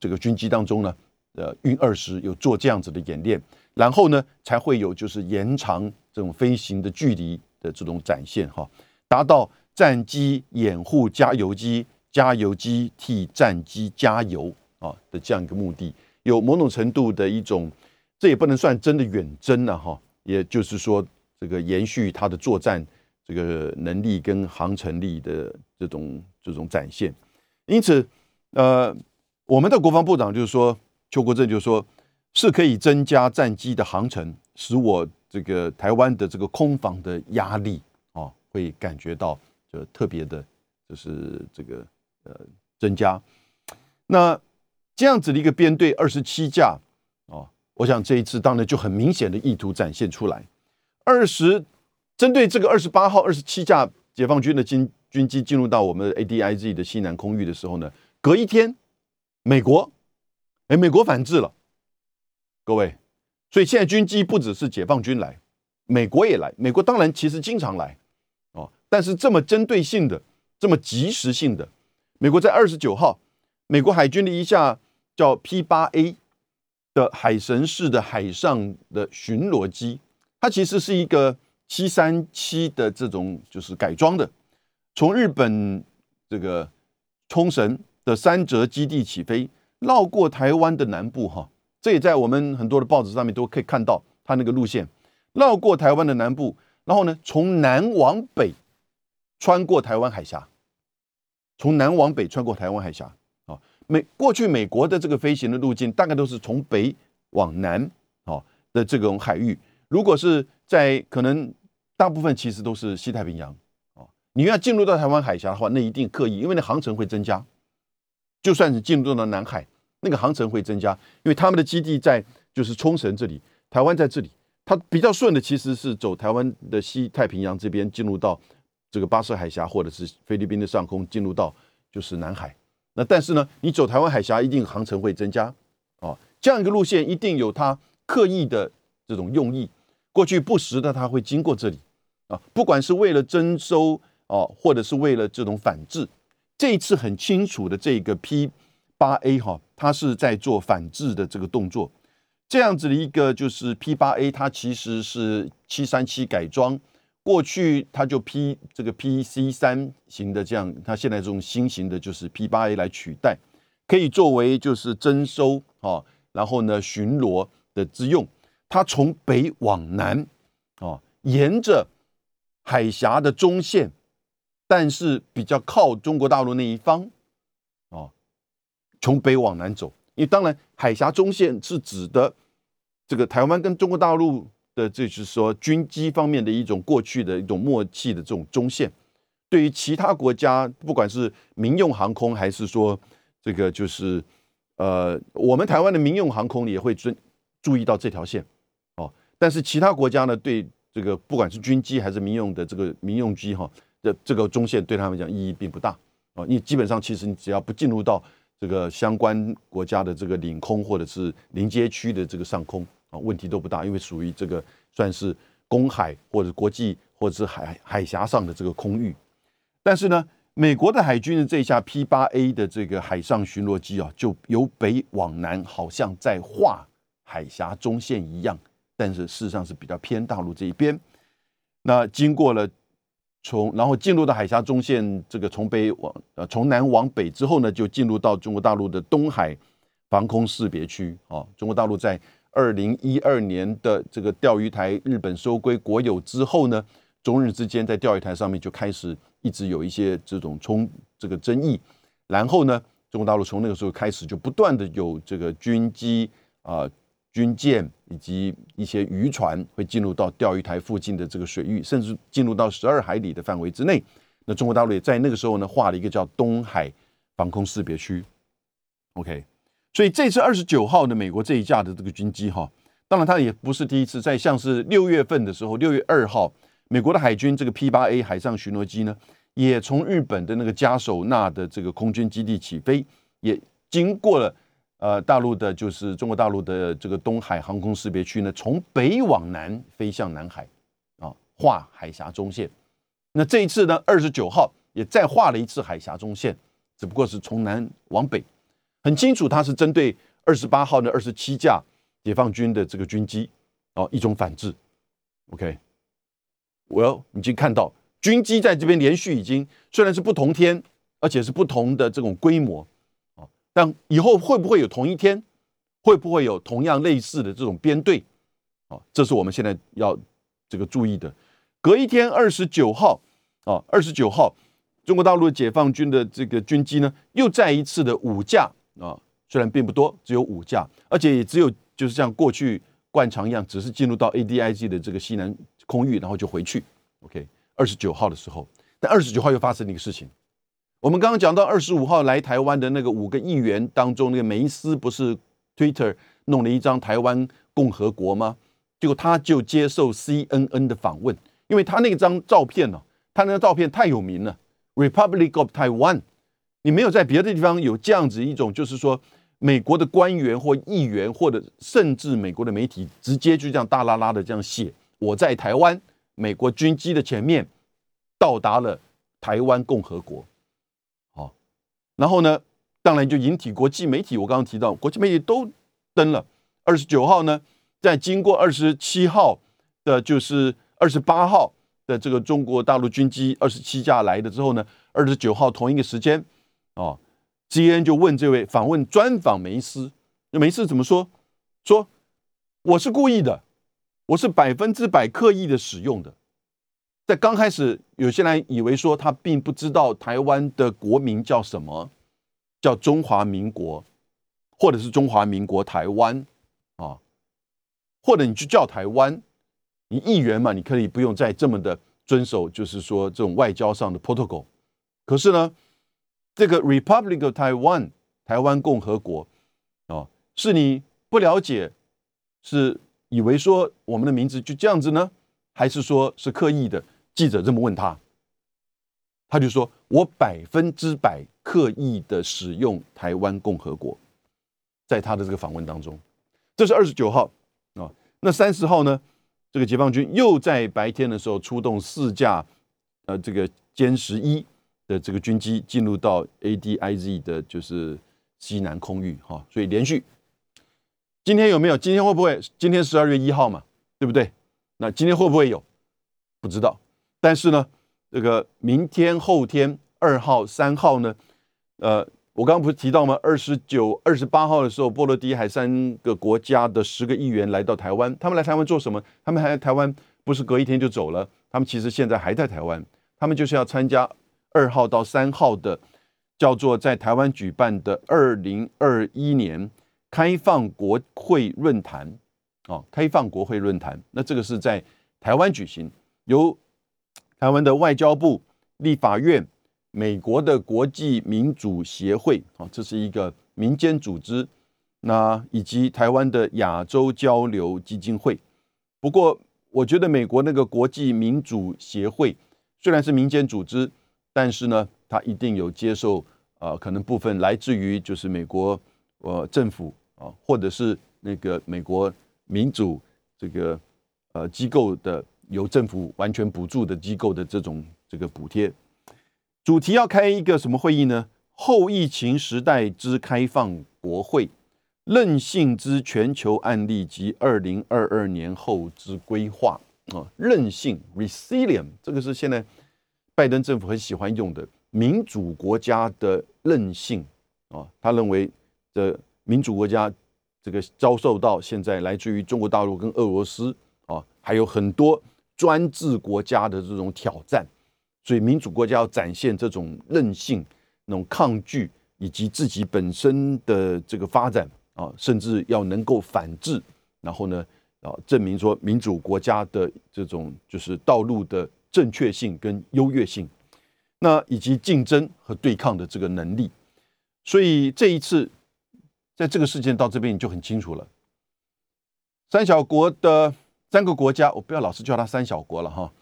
[0.00, 0.96] 这个军机当中呢，
[1.34, 3.40] 呃，运二十有做这样子的演练，
[3.74, 7.40] 然后呢，才会有就是延长这种飞行的距离。
[7.60, 8.64] 的这种展现哈，
[9.08, 17.68] 达到战机掩护加油机、加油机替战机加油啊的这样一个目的，有某种程度的一种，
[18.16, 21.04] 这也不能算真的远征了哈，也就是说
[21.40, 22.86] 这个延续它的作战
[23.28, 27.14] 这个能力跟航程力的这种这种展现。
[27.66, 28.04] 因此，
[28.52, 28.92] 呃，
[29.46, 30.76] 我们的国防部长就是说，
[31.10, 31.86] 邱国正就说，
[32.34, 35.06] 是可以增加战机的航程，使我。
[35.30, 37.82] 这个台湾的这个空防的压力
[38.14, 39.38] 啊，会感觉到
[39.70, 40.42] 就特别的，
[40.88, 41.86] 就是这个
[42.24, 42.34] 呃
[42.78, 43.20] 增加。
[44.06, 44.40] 那
[44.96, 46.78] 这样子的一个编队二十七架
[47.26, 50.42] 啊，我想这一次当然就很明显的意图展现出来。
[51.04, 51.62] 二十
[52.18, 58.76] 针对这个二十八号二十七架解放军的军军机进入到我们 A D I Z 的西南空域的时候呢，隔一天，
[59.44, 59.92] 美国
[60.66, 61.54] 哎，美国反制了，
[62.64, 62.96] 各位。
[63.50, 65.40] 所以现在军机不只是解放军来，
[65.86, 66.52] 美国也来。
[66.58, 67.96] 美国当然其实经常来，
[68.52, 70.20] 哦，但是这么针对性的、
[70.58, 71.66] 这么及时性的，
[72.18, 73.18] 美国在二十九号，
[73.68, 74.78] 美国海军的一架
[75.16, 76.16] 叫 P 八 A
[76.92, 80.00] 的海神式的海上的巡逻机，
[80.40, 84.28] 它其实是一个七三七的这种就是改装的，
[84.94, 85.84] 从日本
[86.28, 86.68] 这个
[87.28, 91.48] 冲绳的三泽基地起飞，绕过台湾的南部，哈。
[91.80, 94.88] 这也在我们很多的报纸上面都可以看到，它那个路线
[95.34, 98.52] 绕过台湾的南部，然后呢，从南往北
[99.38, 100.48] 穿过台湾海峡，
[101.56, 103.14] 从南往北穿过台湾海峡
[103.46, 103.60] 啊。
[103.86, 106.94] 美过去美国的这个飞行的路径大概都是从北
[107.30, 107.88] 往南
[108.24, 111.54] 啊的这种海域，如果是在可能
[111.98, 113.54] 大部分其实都是西太平洋
[113.94, 114.06] 啊。
[114.32, 117.44] 你要进入到台湾海峡的话，那一定刻意，因为那航程会增加。
[118.40, 119.66] 就算是进入到南海，
[120.00, 120.92] 那个航程会增加，
[121.24, 124.30] 因为他们的基地在就是冲绳这里，台湾在这里，
[124.64, 128.40] 它比较顺的其实是走台湾的西太平洋这边进入到
[128.92, 131.52] 这个巴士海峡或者是菲律宾的上空进入到
[131.90, 132.54] 就是南海。
[132.94, 135.52] 那但是呢，你走台湾海峡一定航程会增加，
[135.98, 138.70] 哦，这样一个路线一定有它刻意的
[139.08, 139.68] 这种用意。
[140.12, 141.78] 过去不时的它会经过这里，
[142.28, 146.08] 啊，不管是为了征收哦，或者是为了这种反制。
[146.56, 148.50] 这一次很清楚的，这个 P
[148.96, 151.90] 八 A 哈，它是在做反制的这个动作。
[152.48, 156.80] 这样子的一个就是 P 八 A，它其实是七三七改装，
[157.22, 163.38] 过去它就 P 这个 PC 三型的这样，它现在这种新型的就是 P 八 A 来取代，
[163.86, 168.26] 可以作为就是征收啊，然后呢巡逻的之用。
[168.68, 170.26] 它从北往南
[170.80, 171.86] 啊，沿着
[172.68, 173.90] 海峡的中线。
[174.70, 177.08] 但是比较靠中国大陆那一方，
[177.88, 178.10] 哦，
[179.00, 182.34] 从北往南走，因为当然海峡中线是指的
[183.06, 188.92] 这个台湾跟中国大陆的，就是说军机方面的一种过去的一种默契的这种中线。
[189.48, 193.00] 对于其他国家，不管是民用航空还是说
[193.42, 194.22] 这个就是
[194.76, 197.16] 呃，我们台湾的民用航空也会尊
[197.62, 198.44] 注意到这条线
[198.96, 199.10] 哦。
[199.38, 203.70] 但是其他国家呢，对这个不管是军机还是民用的这个民用机哈。
[204.00, 205.90] 这这个中线对他们讲意义并不大
[206.34, 208.22] 啊，你基本上其实你只要不进入到
[208.60, 219.12] 这个相关国家的这个领空或者是临街区的这个上空啊，问题都不大，因为属于这个算是公海或者国际或者是海海峡上的这个空域。
[219.82, 220.24] 但是呢，
[220.54, 226.86] 美国的海军的这一架 P 八 A 的这个海上巡逻机啊，就由北往南，好像在画
[227.24, 228.56] 海峡中线一样，
[228.98, 231.00] 但是事实上是比较偏大陆这一边。
[231.80, 232.68] 那经过了。
[233.44, 239.56] 从然后进入到海峡中线，这个从北往呃从南往北之后呢，就进入到中国大陆的东海
[240.10, 241.46] 防空识别区啊。
[241.56, 246.84] 中国大陆在二零一二年的这个钓鱼台日本收归国有之后呢，
[247.22, 251.80] 中日之间在钓鱼台上面就开始一直有一些这种冲这个争议。
[252.26, 256.28] 然后呢，中国大陆从那个时候开始就不断的有这个军机
[256.62, 256.90] 啊。
[257.38, 264.02] 军舰以及一些渔船会进入到钓鱼台附近的这个水域，甚至进入到十二海里的范围之内。
[264.44, 266.92] 那中国大陆也在那个时候呢，画了一个叫东海
[267.36, 268.24] 防空识别区。
[269.12, 269.44] OK，
[269.92, 272.68] 所以这次二十九号的美国这一架的这个军机哈，
[273.06, 276.52] 当然它也不是第一次，在像是六月份的时候，六月二号，
[276.88, 279.16] 美国的海军这个 P 八 A 海上巡逻机呢，
[279.54, 283.06] 也从日本的那个加手纳的这个空军基地起飞，
[283.42, 283.56] 也
[283.88, 284.52] 经过了。
[284.98, 290.66] 呃，大陆的就是中国大陆的这个东海航空识别区呢，从北往南飞向南海，
[291.20, 292.68] 啊，画海峡中线。
[293.32, 296.56] 那这一次呢，二十九号也再画了一次海峡中线，
[296.96, 298.42] 只不过是从南往北，
[299.04, 301.80] 很清楚它是针对二十八号的二十七架
[302.24, 303.48] 解放军的这个军机，
[303.94, 304.74] 哦，一种反制。
[305.50, 305.78] OK，
[306.88, 310.82] 我已经看到军机在这边连续已经虽然是不同天，
[311.20, 312.84] 而且是不同的这种规模。
[313.78, 315.40] 但以后会不会有同一天，
[316.02, 318.24] 会不会有同样类似的这种编队？
[318.88, 320.18] 啊，这是我们现在要
[320.68, 321.32] 这个注意的。
[321.80, 323.20] 隔一天，二十九号，
[323.62, 324.52] 啊，二十九号，
[325.04, 329.16] 中国大陆的解放军的这个军机呢，又再一次的五架啊，
[329.48, 336.82] 虽然并不多，只有五架，而且也只有就是像过去惯常一样，只是进入到 ADIZ 的这个西南空域，然后就回去。
[337.20, 338.66] OK，二十九号的时候，
[338.98, 340.28] 但二十九号又发生了一个事情。
[341.00, 345.36] 我们刚刚讲到二十五号来台湾的那个五个议员当中，那个梅斯不是
[345.76, 348.56] Twitter 弄了一张台湾共和国吗？
[348.98, 351.36] 结果他就接受 CNN 的访问，
[351.68, 353.00] 因为他那张照片呢，
[353.32, 354.58] 他那张照片太有名了
[354.96, 356.22] ，Republic of Taiwan。
[356.82, 359.20] 你没有在别的地方有这样子一种，就是说
[359.60, 366.00] 美国的官员或议员，或者甚至美国的媒体，直接就这样大拉拉的这样写：我在台湾，
[366.34, 367.64] 美国军机的前面
[368.36, 368.98] 到达了
[369.40, 370.44] 台湾共和国。
[372.18, 372.60] 然后呢，
[373.00, 375.70] 当然就引起国际媒体，我刚刚提到国际媒体都
[376.14, 376.44] 登了。
[376.82, 377.60] 二十九号呢，
[378.02, 379.60] 在经过二十七号
[380.04, 381.72] 的，就是二十八号
[382.08, 386.44] 的这个中国大陆军机二十七架来的之后呢，二十九号同一个时间，
[386.96, 387.16] 哦
[387.68, 390.10] ，G N 就问这位访问专访梅斯，
[390.50, 391.28] 那梅斯怎么说？
[391.84, 392.08] 说
[392.82, 393.62] 我是故意的，
[394.26, 396.34] 我是百分之百刻意的使用的。
[397.28, 402.10] 在刚开始，有些人以为说他并不知道台湾的国名叫什么，
[402.80, 404.02] 叫中华民国，
[404.78, 406.46] 或者是中华民国台湾
[406.96, 407.18] 啊，
[408.22, 409.42] 或者你去叫台湾，
[410.08, 414.64] 你议员嘛，你可以不用再这么的遵守，就是说这种外交上的 protocol。
[415.26, 415.74] 可是呢，
[416.54, 418.12] 这个 Republic of Taiwan
[418.46, 419.46] 台湾共和国
[420.06, 421.92] 哦，是你不了解，
[422.62, 425.30] 是以为说我们的名字就这样子呢，
[425.74, 427.04] 还是说是刻意的？
[427.38, 428.18] 记者这么问他，
[429.48, 434.18] 他就说：“我百分之百刻意的使用台湾共和国。”
[435.06, 436.18] 在他的这个访问当中，
[436.76, 437.48] 这是二十九号
[437.94, 438.10] 啊。
[438.40, 439.20] 那三十号呢？
[439.70, 442.64] 这个解放军又在白天的时候出动四架
[443.26, 444.66] 呃这个歼十一
[445.06, 448.18] 的这个军机进入到 ADIZ 的，就是
[448.58, 449.64] 西南空域哈。
[449.70, 450.24] 所以连续
[451.44, 451.96] 今天有没有？
[451.96, 452.60] 今天会不会？
[452.76, 453.84] 今天十二月一号嘛，
[454.18, 454.50] 对不对？
[454.96, 455.80] 那今天会不会有？
[456.60, 456.98] 不知道。
[457.40, 457.86] 但是呢，
[458.30, 461.34] 这个明天、后天二号、三号呢，
[461.98, 463.38] 呃，我刚刚不是提到吗？
[463.42, 469.22] 二十九、二十八号的时候，波罗的海三个国家的十个议员来到台湾，他们来台湾做什么？
[469.44, 471.48] 他们还来台湾不是隔一天就走了？
[471.70, 473.04] 他们其实现在还在台湾，
[473.38, 474.28] 他们就是要参加
[474.72, 475.98] 二号到三号的
[476.58, 479.88] 叫做在台湾举办的二零二一年
[480.30, 482.36] 开放国会论坛
[482.88, 484.20] 哦，开放国会论坛。
[484.32, 485.02] 那这个是在
[485.38, 486.10] 台湾举行，
[486.46, 486.76] 由
[487.58, 488.62] 台湾的外交部、
[488.98, 489.66] 立法院、
[490.12, 494.68] 美国的国际民主协会，啊，这是一个民间组织，
[495.22, 498.56] 那以及台湾的亚洲交流基金会。
[499.18, 499.58] 不过，
[499.90, 502.56] 我觉得美国那个国际民主协会
[503.00, 504.08] 虽然是民间组织，
[504.52, 506.44] 但是呢，它一定有接受
[506.78, 509.00] 呃，可能部分来自于就是美国
[509.38, 512.32] 呃政府啊，或者是那个美国
[512.66, 513.20] 民主
[513.58, 513.98] 这个
[514.52, 515.44] 呃机构的。
[515.68, 518.92] 由政府完全补助的机构的这种这个补贴，
[519.84, 521.46] 主题要开一个什么会议呢？
[521.72, 524.68] 后疫情时代之开放国会，
[525.24, 530.00] 韧性之全球案例及二零二二年后之规划
[530.34, 532.84] 啊，韧性 （resilient） 这个是现在
[533.54, 537.44] 拜登政府很喜欢用的民主国家的韧性
[537.90, 538.68] 啊，他认为
[539.14, 540.32] 的民主国家
[540.82, 543.94] 这个遭受到现在来自于中国大陆跟俄罗斯
[544.26, 545.40] 啊，还有很多。
[545.78, 547.86] 专制国家的这种挑战，
[548.42, 550.84] 所以民主国家要展现这种韧性、
[551.24, 557.00] 那种抗拒，以及自己本身的这个发展啊，甚至要能够反制，
[557.40, 557.86] 然后呢，
[558.22, 563.68] 啊，证明说民主国家的这种就是道路的正确性跟优越性，
[564.40, 566.90] 那以及竞争和对抗的这个能力。
[567.64, 568.68] 所以这一次
[569.54, 571.24] 在这个事件到这边你就很清楚了，
[572.68, 573.72] 三小国的。
[574.10, 576.32] 三个国家，我不要老是叫它三小国了哈。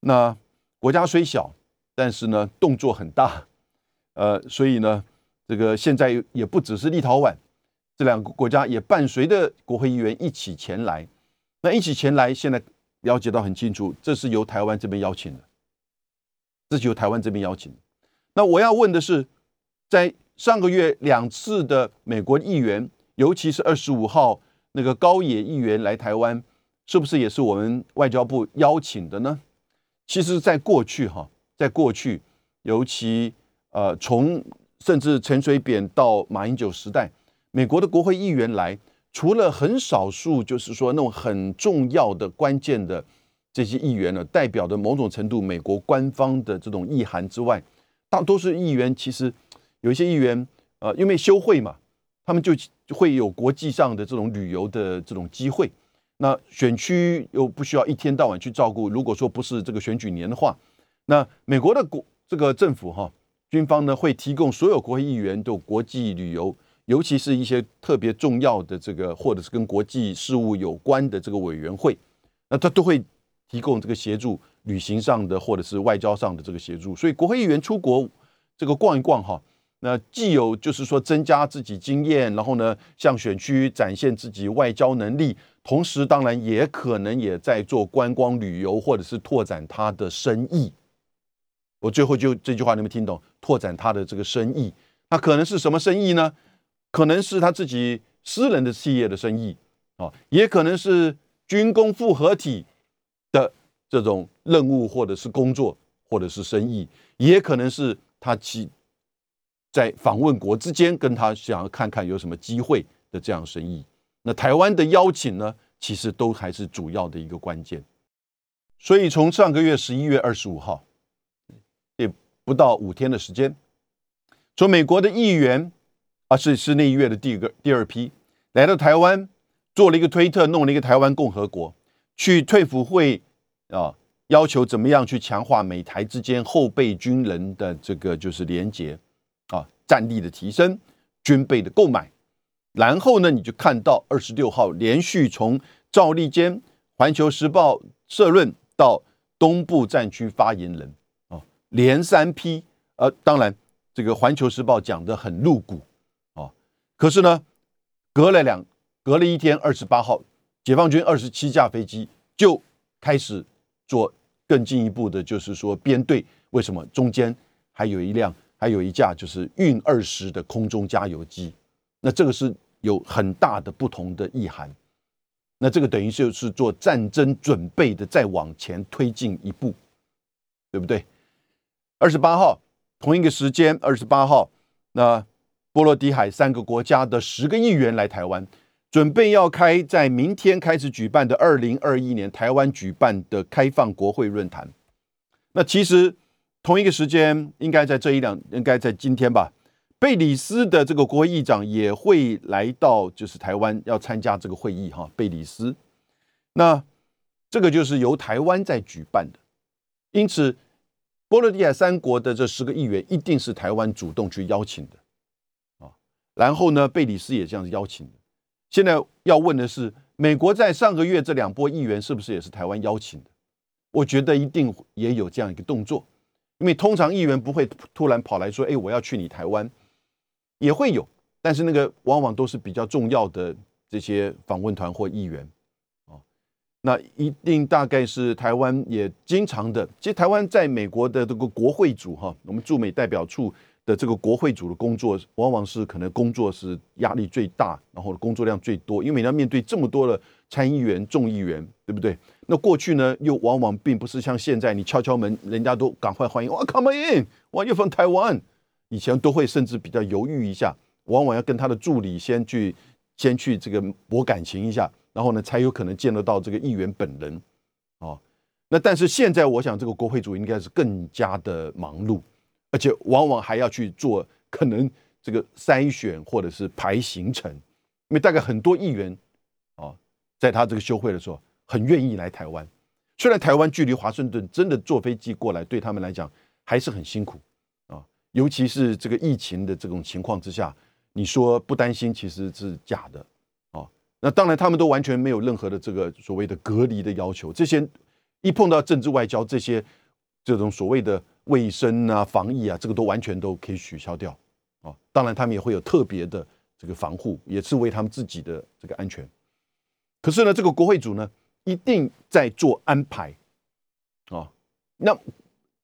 [0.00, 0.36] 那
[0.78, 1.52] 国家虽小，
[1.94, 3.44] 但是呢动作很大，
[4.14, 5.02] 呃，所以呢，
[5.48, 7.34] 这个现在也不只是立陶宛
[7.96, 11.08] 这两个国家，也伴随着国会议员一起前来。
[11.62, 12.62] 那一起前来，现在
[13.00, 15.42] 了解到很清楚，这是由台湾这边邀请的，
[16.70, 17.74] 这是由台湾这边邀请。
[18.34, 19.26] 那我要问的是，
[19.88, 24.40] 在上个月两次的美国议员，尤其是二十五号
[24.72, 26.44] 那个高野议员来台湾。
[26.86, 29.40] 是不是也是我们外交部邀请的呢？
[30.06, 32.20] 其实，在过去哈，在过去，
[32.62, 33.32] 尤其
[33.70, 34.42] 呃，从
[34.84, 37.10] 甚至陈水扁到马英九时代，
[37.50, 38.78] 美国的国会议员来，
[39.12, 43.04] 除了很少数，就是说那种很重要的、关键的
[43.52, 47.60] 这些议员呢，代表的某种程度美国官方的这种意涵之外，
[48.08, 49.32] 大多数议员其实
[49.80, 50.46] 有一些议员，
[50.78, 51.74] 呃，因为休会嘛，
[52.24, 52.52] 他们就
[52.90, 55.68] 会有国际上的这种旅游的这种机会。
[56.18, 58.88] 那选区又不需要一天到晚去照顾。
[58.88, 60.56] 如果说不是这个选举年的话，
[61.06, 63.12] 那美国的国这个政府哈，
[63.50, 71.96] 军方呢会提供所有国会议员的国际旅游，尤其是一些特别重要的这个或者是跟国际事务有关的这个委员会，
[72.48, 73.02] 那他都会
[73.48, 76.96] 提供这个协助旅行上的或者是外交上的这个协助。
[76.96, 78.08] 所以国会议员出国
[78.56, 79.40] 这个逛一逛哈。
[79.80, 90.72] 那既有就是说增加自己经验，然后呢向选区展现自己外交能力，同时当然也可能也在做观光旅游或者是拓展他的生意。
[91.80, 93.20] 我最后就这句话你们听懂？
[93.40, 94.72] 拓展他的这个生意，
[95.10, 96.32] 那可能是什么生意呢？
[96.92, 99.56] 可能是他自己私人的企业的生意
[99.96, 101.16] 啊，也可能是
[101.48, 102.64] 军工复合体
[103.32, 103.52] 的
[103.88, 105.76] 这种任务或者是工作
[106.08, 106.86] 或者是生意，
[107.16, 108.70] 也可能是他其。
[109.72, 113.84] 在访问国之间，跟他想要看看有什么机会的这样生意，
[114.22, 117.84] 那台湾的邀请呢，其实都还是主要的一个关键。
[118.78, 120.84] 所以从上个月十一月二十五号，
[121.96, 122.12] 也
[122.44, 123.56] 不到五天的时间，
[124.54, 125.72] 从美国的议员，
[126.28, 128.12] 啊是是那一月的第一个第二批
[128.52, 129.28] 来到台湾，
[129.74, 131.74] 做了一个推特，弄了一个台湾共和国，
[132.16, 133.22] 去退辅会
[133.68, 133.94] 啊
[134.28, 138.98] 要求怎么样去强化美台之间后备军人的这个就是连结
[139.48, 140.78] 啊，战力的提升，
[141.24, 142.10] 军备的购买。
[142.76, 145.58] 然后呢，你就看到二十六号连续从
[145.90, 146.60] 赵立坚、
[146.94, 149.02] 环球时报社论到
[149.38, 150.92] 东部战区发言人
[151.28, 152.62] 啊，连三批。
[152.96, 153.54] 呃，当然
[153.94, 155.80] 这个环球时报讲的很露骨
[156.34, 156.52] 啊，
[156.96, 157.42] 可是呢，
[158.12, 158.62] 隔了两
[159.02, 160.20] 隔了一天，二十八号，
[160.62, 162.06] 解放军二十七架飞机
[162.36, 162.60] 就
[163.00, 163.42] 开始
[163.86, 164.12] 做
[164.46, 166.22] 更进一步的，就是说编队。
[166.50, 166.84] 为什么？
[166.92, 167.34] 中间
[167.72, 171.54] 还有一辆，还有一架就是运二十的空中加油机。
[172.02, 172.54] 那这个是。
[172.80, 174.70] 有很大的不同的意涵，
[175.58, 179.74] 那这个等于就是做战争准备的，再往前推进一步，
[180.70, 181.04] 对不对？
[181.98, 182.60] 二十八号
[182.98, 184.50] 同一个时间，二十八号，
[184.92, 185.24] 那
[185.72, 188.46] 波罗的海三个国家的十个议员来台湾，
[188.90, 194.68] 准备要开在明天开始举办的二零二一年台湾举办的开放国会论坛。
[195.52, 196.14] 那其实
[196.62, 199.52] 同一个时间，应该在这一两，应该在今天吧。
[200.06, 205.10] 贝里斯的这个国会议长也会来到，就是台湾要参加这个会议哈。
[205.16, 205.74] 贝里斯，
[206.52, 206.80] 那
[207.50, 209.40] 这个就是由台湾在举办的，
[210.12, 210.56] 因此
[211.26, 215.90] 波罗的海三国的这十个议员一定是台湾主动去邀请的啊。
[216.36, 218.12] 然后呢，贝里斯也这样子邀请的。
[218.70, 223.30] 现在要问的是，美国在上个月这两波议员是不是也是台湾邀请的？
[223.90, 226.06] 我觉得一定也有这样一个动作，
[226.58, 229.68] 因为通常议员不会突然跑来说：“哎，我要去你台湾。”
[230.58, 231.06] 也会有，
[231.42, 233.54] 但是那个往往都是比较重要的
[233.88, 235.46] 这些访问团或议员，
[236.06, 236.20] 哦，
[236.80, 239.86] 那一定大概是台湾也经常的。
[240.00, 243.52] 其实台湾在美国的这个国会组哈，我们驻美代表处
[243.84, 252.16] 的这个国会组的工作，往往是可能工作是压力最大，然后工作量最多，因为你要面对这么多的参议员、众议员，对不对？
[252.46, 258.40] 那过去呢，又往往并不是像现在，你敲敲门，人家都赶快欢迎，哇，come in，哇，you from Taiwan。
[258.88, 260.74] 以前都会甚至比较犹豫一下，
[261.04, 262.74] 往往要跟他的助理先去
[263.16, 267.40] 先去这个博感情一下，然后呢才有可能见得到这个议员本人。
[267.98, 268.20] 哦，
[268.68, 272.20] 那但是现在我想这个国会主应该是更加的忙碌，
[272.70, 274.90] 而且往往还要去做可能
[275.22, 277.50] 这个筛选或者是排行程，
[278.08, 279.16] 因为大概很多议员
[279.76, 279.94] 啊，
[280.38, 282.66] 在他这个休会的时候很愿意来台湾，
[283.18, 286.30] 虽然台湾距离华盛顿真的坐飞机过来对他们来讲
[286.64, 287.40] 还是很辛苦。
[288.36, 290.74] 尤其是这个疫情的这种情况之下，
[291.14, 293.24] 你说不担心其实是假的
[293.72, 293.88] 哦。
[294.20, 297.50] 那当然，他们都完全没有任何的这个所谓的隔离的要求。
[297.50, 297.88] 这些
[298.42, 299.82] 一碰到政治外交，这些
[300.44, 304.38] 这种所谓的卫生啊、防疫啊，这个都完全都可以取消掉
[304.82, 304.94] 啊。
[305.12, 309.26] 当然，他们也会有特别的这个防护，也是为他们自己的这个安全。
[310.20, 311.30] 可是呢，这个国会组呢，
[311.64, 313.34] 一定在做安排
[314.28, 314.52] 啊。
[314.98, 315.18] 那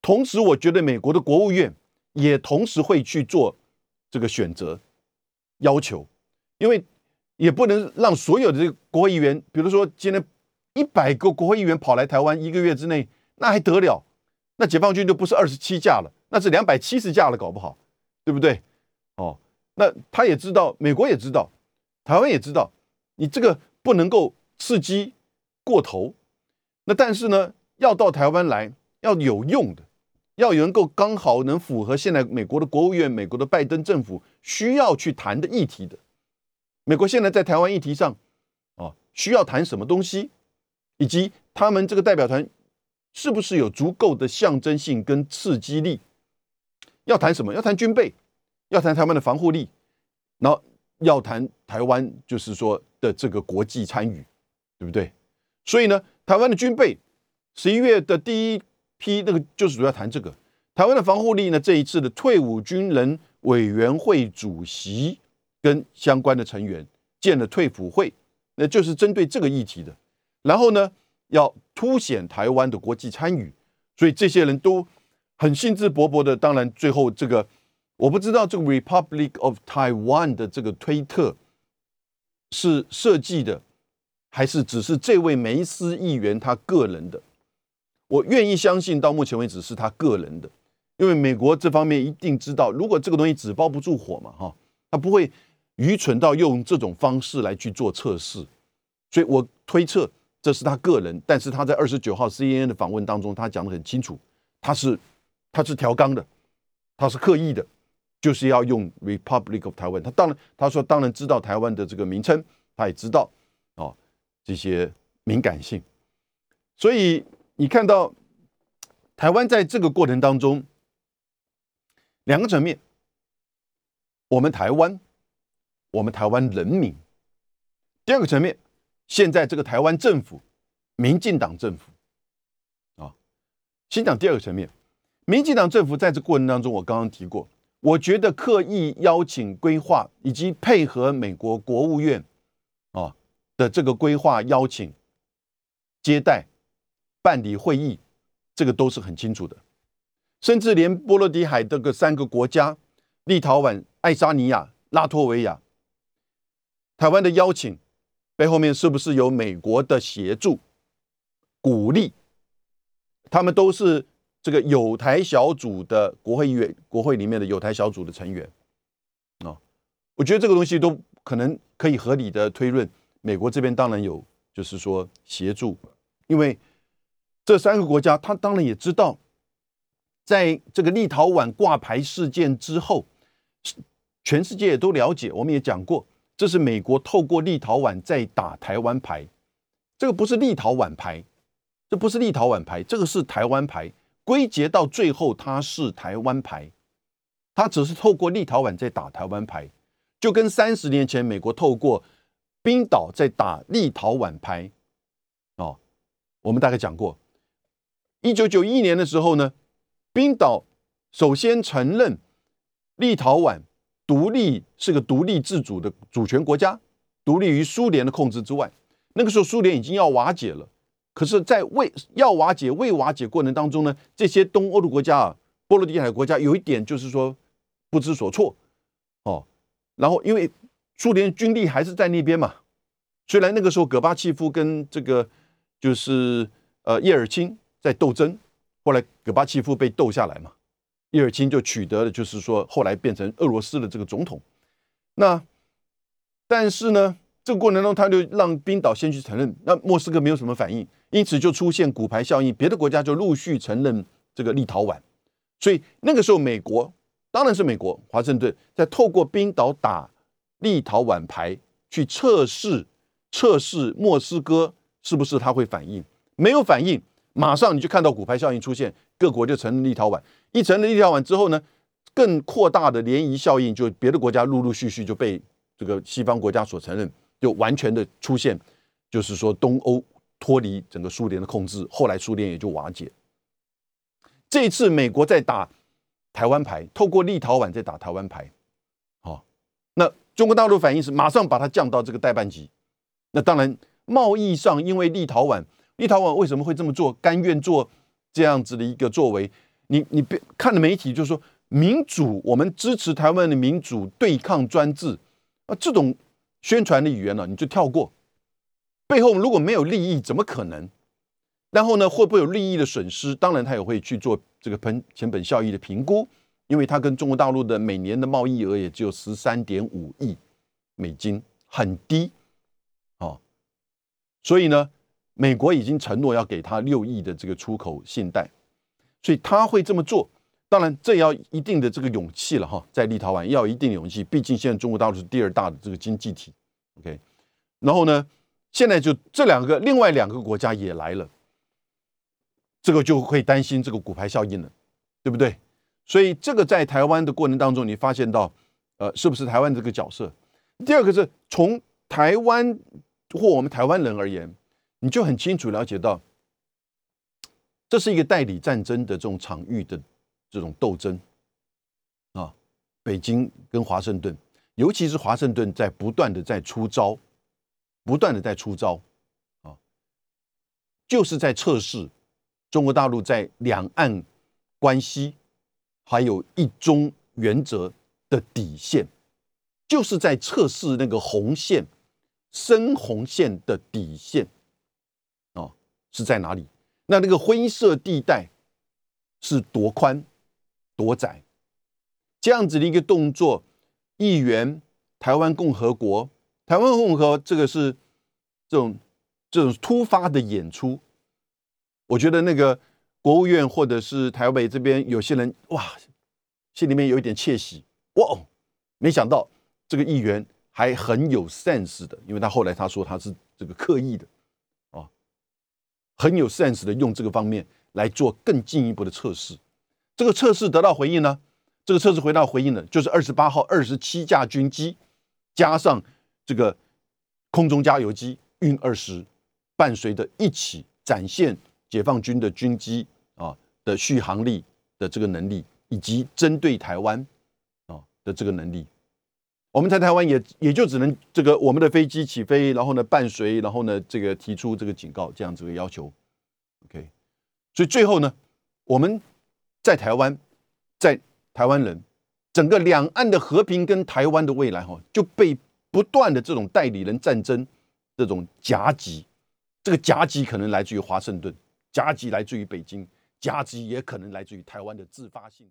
[0.02, 1.72] 同时，我觉得美国的国务院。
[2.12, 3.56] 也同时会去做
[4.10, 4.80] 这个选择
[5.58, 6.06] 要求，
[6.58, 6.84] 因为
[7.36, 10.24] 也不能让所有的这个国会议员，比如说今天
[10.74, 14.04] 一百个国会议员跑来台湾一个月之内，那还得了？
[14.56, 17.76] 那解放军就不是二十七架了，那是两百七十架了，搞不好，
[18.24, 18.62] 对不对？
[19.16, 19.38] 哦，
[19.74, 21.50] 那他也知道，美国也知道，
[22.04, 22.70] 台湾也知道，
[23.16, 25.14] 你这个不能够刺激
[25.64, 26.14] 过头。
[26.84, 29.82] 那但是呢，要到台湾来要有用的。
[30.42, 35.96] 要能够刚好能符合现在美国的国务院、美国的拜登政府需要去谈的议题的，
[36.82, 38.16] 美国现在在台湾议题上，
[38.74, 40.30] 啊，需要谈什么东西，
[40.98, 42.44] 以及他们这个代表团
[43.12, 46.00] 是不是有足够的象征性跟刺激力？
[47.04, 47.54] 要谈什么？
[47.54, 48.12] 要谈军备，
[48.70, 49.68] 要谈台湾的防护力，
[50.38, 50.60] 然后
[50.98, 54.24] 要谈台湾就是说的这个国际参与，
[54.76, 55.12] 对不对？
[55.64, 56.98] 所以呢，台湾的军备，
[57.54, 58.62] 十一月的第一。
[59.02, 60.32] 批那个就是主要谈这个
[60.76, 61.58] 台湾的防护力呢。
[61.58, 65.18] 这一次的退伍军人委员会主席
[65.60, 66.86] 跟相关的成员
[67.20, 68.12] 建了退辅会，
[68.54, 69.96] 那就是针对这个议题的。
[70.44, 70.92] 然后呢，
[71.28, 73.52] 要凸显台湾的国际参与，
[73.96, 74.86] 所以这些人都
[75.36, 76.36] 很兴致勃勃的。
[76.36, 77.48] 当然，最后这个
[77.96, 81.36] 我不知道这个 Republic of Taiwan 的这个推特
[82.52, 83.60] 是设计的，
[84.30, 87.20] 还是只是这位梅斯议员他个人的。
[88.12, 90.46] 我愿意相信，到目前为止是他个人的，
[90.98, 94.54] 因为美国这方面一定知道，如果这个东西纸包不住火嘛，哈，
[94.90, 95.32] 他不会
[95.76, 98.46] 愚蠢到用这种方式来去做测试，
[99.10, 100.06] 所以我推测
[100.42, 101.22] 这是他个人。
[101.24, 104.18] 但是他在二十九号 CNN 的访问当中，他讲的很清楚，
[104.60, 104.98] 他是
[105.50, 106.22] 他是调纲的，
[106.98, 107.64] 他是刻意的，
[108.20, 110.02] 就是要用 Republic of Taiwan。
[110.02, 112.44] 他当然他说当然知道台湾的这个名称，
[112.76, 113.30] 他也知道
[113.76, 113.96] 哦
[114.44, 114.92] 这些
[115.24, 115.82] 敏感性，
[116.76, 117.24] 所以。
[117.62, 118.12] 你看到
[119.14, 120.64] 台湾在这个过程当中，
[122.24, 122.76] 两个层面，
[124.26, 124.98] 我们台湾，
[125.92, 126.92] 我们台湾人民；
[128.04, 128.58] 第二个层面，
[129.06, 130.42] 现在这个台湾政府，
[130.96, 131.92] 民进党政府，
[132.96, 133.14] 啊，
[133.90, 134.68] 先讲第二个层面，
[135.26, 137.48] 民进党政府在这过程当中，我刚刚提过，
[137.78, 142.24] 我觉得刻意邀请规划以及配合美国国务院
[142.90, 143.14] 啊
[143.56, 144.92] 的这个规划邀请、
[146.02, 146.44] 接待、
[147.22, 147.98] 办理会议，
[148.54, 149.56] 这个都是很清楚的。
[150.40, 152.76] 甚至连波罗的海这个三个国家——
[153.24, 155.60] 立陶宛、爱沙尼亚、拉脱维亚，
[156.96, 157.78] 台湾的邀请
[158.34, 160.58] 背后面是不是有美国的协助、
[161.60, 162.12] 鼓励？
[163.30, 164.04] 他们都是
[164.42, 168.50] 这个有台小组的国会议员，国会里面的有台小组的成员
[169.44, 169.56] 啊。
[170.16, 172.88] 我觉得这个东西都可能可以合理的推论，
[173.20, 175.78] 美国这边当然有，就是说协助，
[176.26, 176.58] 因为
[177.44, 179.18] 这三个国家他当然也知道。
[180.24, 183.04] 在这个立陶宛挂牌事件之后，
[184.22, 185.32] 全世界也都了解。
[185.32, 189.26] 我们也讲过，这是美国透过立陶宛在打台湾牌。
[189.98, 191.24] 这个不是立陶宛牌，
[191.90, 193.92] 这不是立陶宛牌，这个是台湾牌。
[194.22, 196.70] 归结到最后，它是台湾牌。
[197.54, 199.68] 它只是透过立陶宛在打台湾牌，
[200.20, 202.02] 就跟三十年前美国透过
[202.62, 204.70] 冰岛在打立陶宛牌。
[205.56, 205.76] 哦，
[206.42, 207.18] 我们大概讲过，
[208.22, 209.52] 一九九一年的时候呢。
[210.14, 210.66] 冰岛
[211.10, 212.18] 首先承认
[212.96, 213.62] 立陶宛
[214.06, 216.78] 独立是个独立自主的主权国家，
[217.24, 218.70] 独立于苏联的控制之外。
[219.14, 220.68] 那个时候苏联已经要瓦解了，
[221.14, 227.34] 可是，在未要瓦解、未瓦解过程当中呢，这些东欧的国家啊，波罗的海国家有一点就是说
[227.88, 228.54] 不知所措
[229.22, 229.46] 哦。
[229.96, 230.50] 然后因为
[230.98, 232.56] 苏联军力还是在那边嘛，
[233.26, 235.26] 虽然那个时候戈巴契夫跟这个
[235.80, 236.50] 就是
[236.82, 238.38] 呃叶尔钦在斗争。
[238.84, 240.50] 后来戈巴契夫被斗下来嘛，
[241.10, 244.40] 叶尔钦就取得了，就是说后来变成俄罗斯的这个总统。
[245.14, 245.40] 那
[246.48, 254.04] 但是呢，这个过程中他就让冰岛先去承认，那莫斯科没有什么反应，因此就出现骨牌效应，别的国家就陆续承认
[254.34, 254.98] 这个立陶宛。
[255.60, 256.92] 所以那个时候，美国
[257.30, 260.10] 当然是美国华盛顿在透过冰岛打
[260.58, 261.56] 立陶宛牌
[261.88, 262.84] 去测试
[263.30, 266.02] 测试莫斯科是不是他会反应，
[266.34, 267.00] 没有反应。
[267.34, 270.20] 马上你就看到骨牌效应出现，各国就承认立陶宛。
[270.52, 271.60] 一承认立陶宛之后呢，
[272.12, 275.40] 更扩大的涟漪效应，就别的国家陆陆续续就被
[275.78, 277.10] 这个西方国家所承认，
[277.40, 278.58] 就完全的出现，
[279.10, 280.04] 就是说东欧
[280.38, 283.10] 脱离整个苏联的控制，后来苏联也就瓦解。
[284.50, 285.66] 这一次美国在打
[286.32, 288.52] 台湾牌，透过立陶宛在打台湾牌，
[289.22, 289.42] 好，
[289.94, 292.70] 那中国大陆反应是马上把它降到这个代办级。
[293.30, 293.74] 那当然
[294.04, 295.64] 贸易上，因为立陶宛。
[296.02, 297.12] 立陶宛为什么会这么做？
[297.20, 297.88] 甘愿做
[298.32, 299.48] 这样子的一个作为？
[299.86, 305.16] 你你别看的媒体就说民主，我们支持台湾的民主，对抗专制
[305.66, 306.12] 啊，这种
[306.60, 308.12] 宣传的语言呢，你就跳过。
[309.06, 310.88] 背后如果没有利益，怎么可能？
[311.70, 313.32] 然后呢，会不会有利益的损失？
[313.36, 316.26] 当然，他也会去做这个喷成本效益的评估，
[316.66, 320.36] 因为他跟中国大陆的每年的贸易额也只有十三点五亿
[320.96, 322.32] 美金，很低
[323.18, 323.38] 哦。
[324.42, 324.90] 所以呢。
[325.34, 328.48] 美国已经承诺要给他六亿的这个出口信贷，
[329.22, 330.28] 所以他会这么做。
[330.68, 336.52] 当然，这要一定的这个勇气了哈，在立陶宛要一定勇气，毕竟现在中国大陆是第二大的这个经济体。
[336.98, 337.18] OK，
[337.80, 338.26] 然后呢，
[338.72, 341.28] 现在就这两个另外两个国家也来了，
[342.82, 344.72] 这个就会担心这个骨牌效应了，
[345.22, 345.56] 对不对？
[346.06, 348.52] 所以这个在台湾的过程当中，你发现到，
[348.96, 350.32] 呃，是不是台湾这个角色？
[350.86, 352.78] 第二个是从台湾
[353.38, 354.54] 或我们台湾人而言。
[355.04, 356.20] 你就很清楚了解到，
[357.88, 360.00] 这是一个代理战争的这种场域的
[360.48, 361.18] 这种斗争
[362.34, 362.54] 啊，
[363.02, 364.36] 北京跟华盛顿，
[364.76, 367.18] 尤其是华盛顿在不断的在出招，
[368.04, 369.00] 不断的在出招
[369.62, 369.76] 啊，
[371.08, 372.08] 就是在测试
[372.70, 374.22] 中国大陆在两岸
[374.78, 375.34] 关系
[376.04, 377.92] 还有一中原则
[378.30, 379.04] 的底线，
[379.88, 381.84] 就是在测试那个红线
[382.52, 384.46] 深红线的底线。
[386.12, 386.66] 是在哪里？
[387.06, 388.48] 那那个灰色地带
[389.40, 390.24] 是多宽、
[390.94, 391.42] 多窄？
[392.40, 393.62] 这样子的一个动作，
[394.16, 394.80] 议员、
[395.18, 396.30] 台湾共和国、
[396.66, 397.92] 台湾共和这个是
[398.68, 398.96] 这种
[399.50, 400.98] 这种突发的演出。
[402.06, 402.78] 我觉得那个
[403.20, 405.96] 国务院或者是台北这边有些人哇，
[406.74, 407.84] 心里面有一点窃喜
[408.14, 408.46] 哇哦，
[408.98, 409.48] 没想到
[409.88, 414.26] 这个议员还很有 sense 的，因为他后来他说他是这个刻意的。
[416.22, 419.58] 很有 sense 的用这个方面来做更进一步的测试。
[420.16, 421.36] 这个测试得到回应呢？
[421.84, 424.96] 这个测试回到回应的，就是二十八号二十七架军机
[425.52, 426.00] 加上
[426.46, 426.76] 这个
[427.50, 429.24] 空中加油机运二十，
[429.76, 431.56] 伴随着一起展现
[431.90, 433.04] 解放军的军机
[433.34, 433.52] 啊
[433.84, 434.62] 的续航力
[435.00, 437.26] 的这个能力，以及针对台湾
[437.88, 438.86] 啊的这个能力。
[439.72, 446.12] 我们在台湾也也就只能这个我们的飞机起飞，然后呢伴随，然后呢这个提出这个警告这样子的要求
[446.84, 447.08] ，OK。
[447.72, 448.34] 所以最后呢，
[448.84, 449.18] 我们
[449.82, 450.36] 在台湾，
[450.98, 451.18] 在
[451.54, 452.02] 台湾人
[452.52, 455.56] 整个两岸的和平跟台湾的未来哈，就被
[455.90, 457.66] 不断的这种代理人战争
[458.14, 459.24] 这种夹击，
[459.82, 461.54] 这个夹击可能来自于华盛顿，
[461.90, 463.08] 夹击来自于北京，
[463.40, 465.60] 夹击也可能来自于台湾的自发性。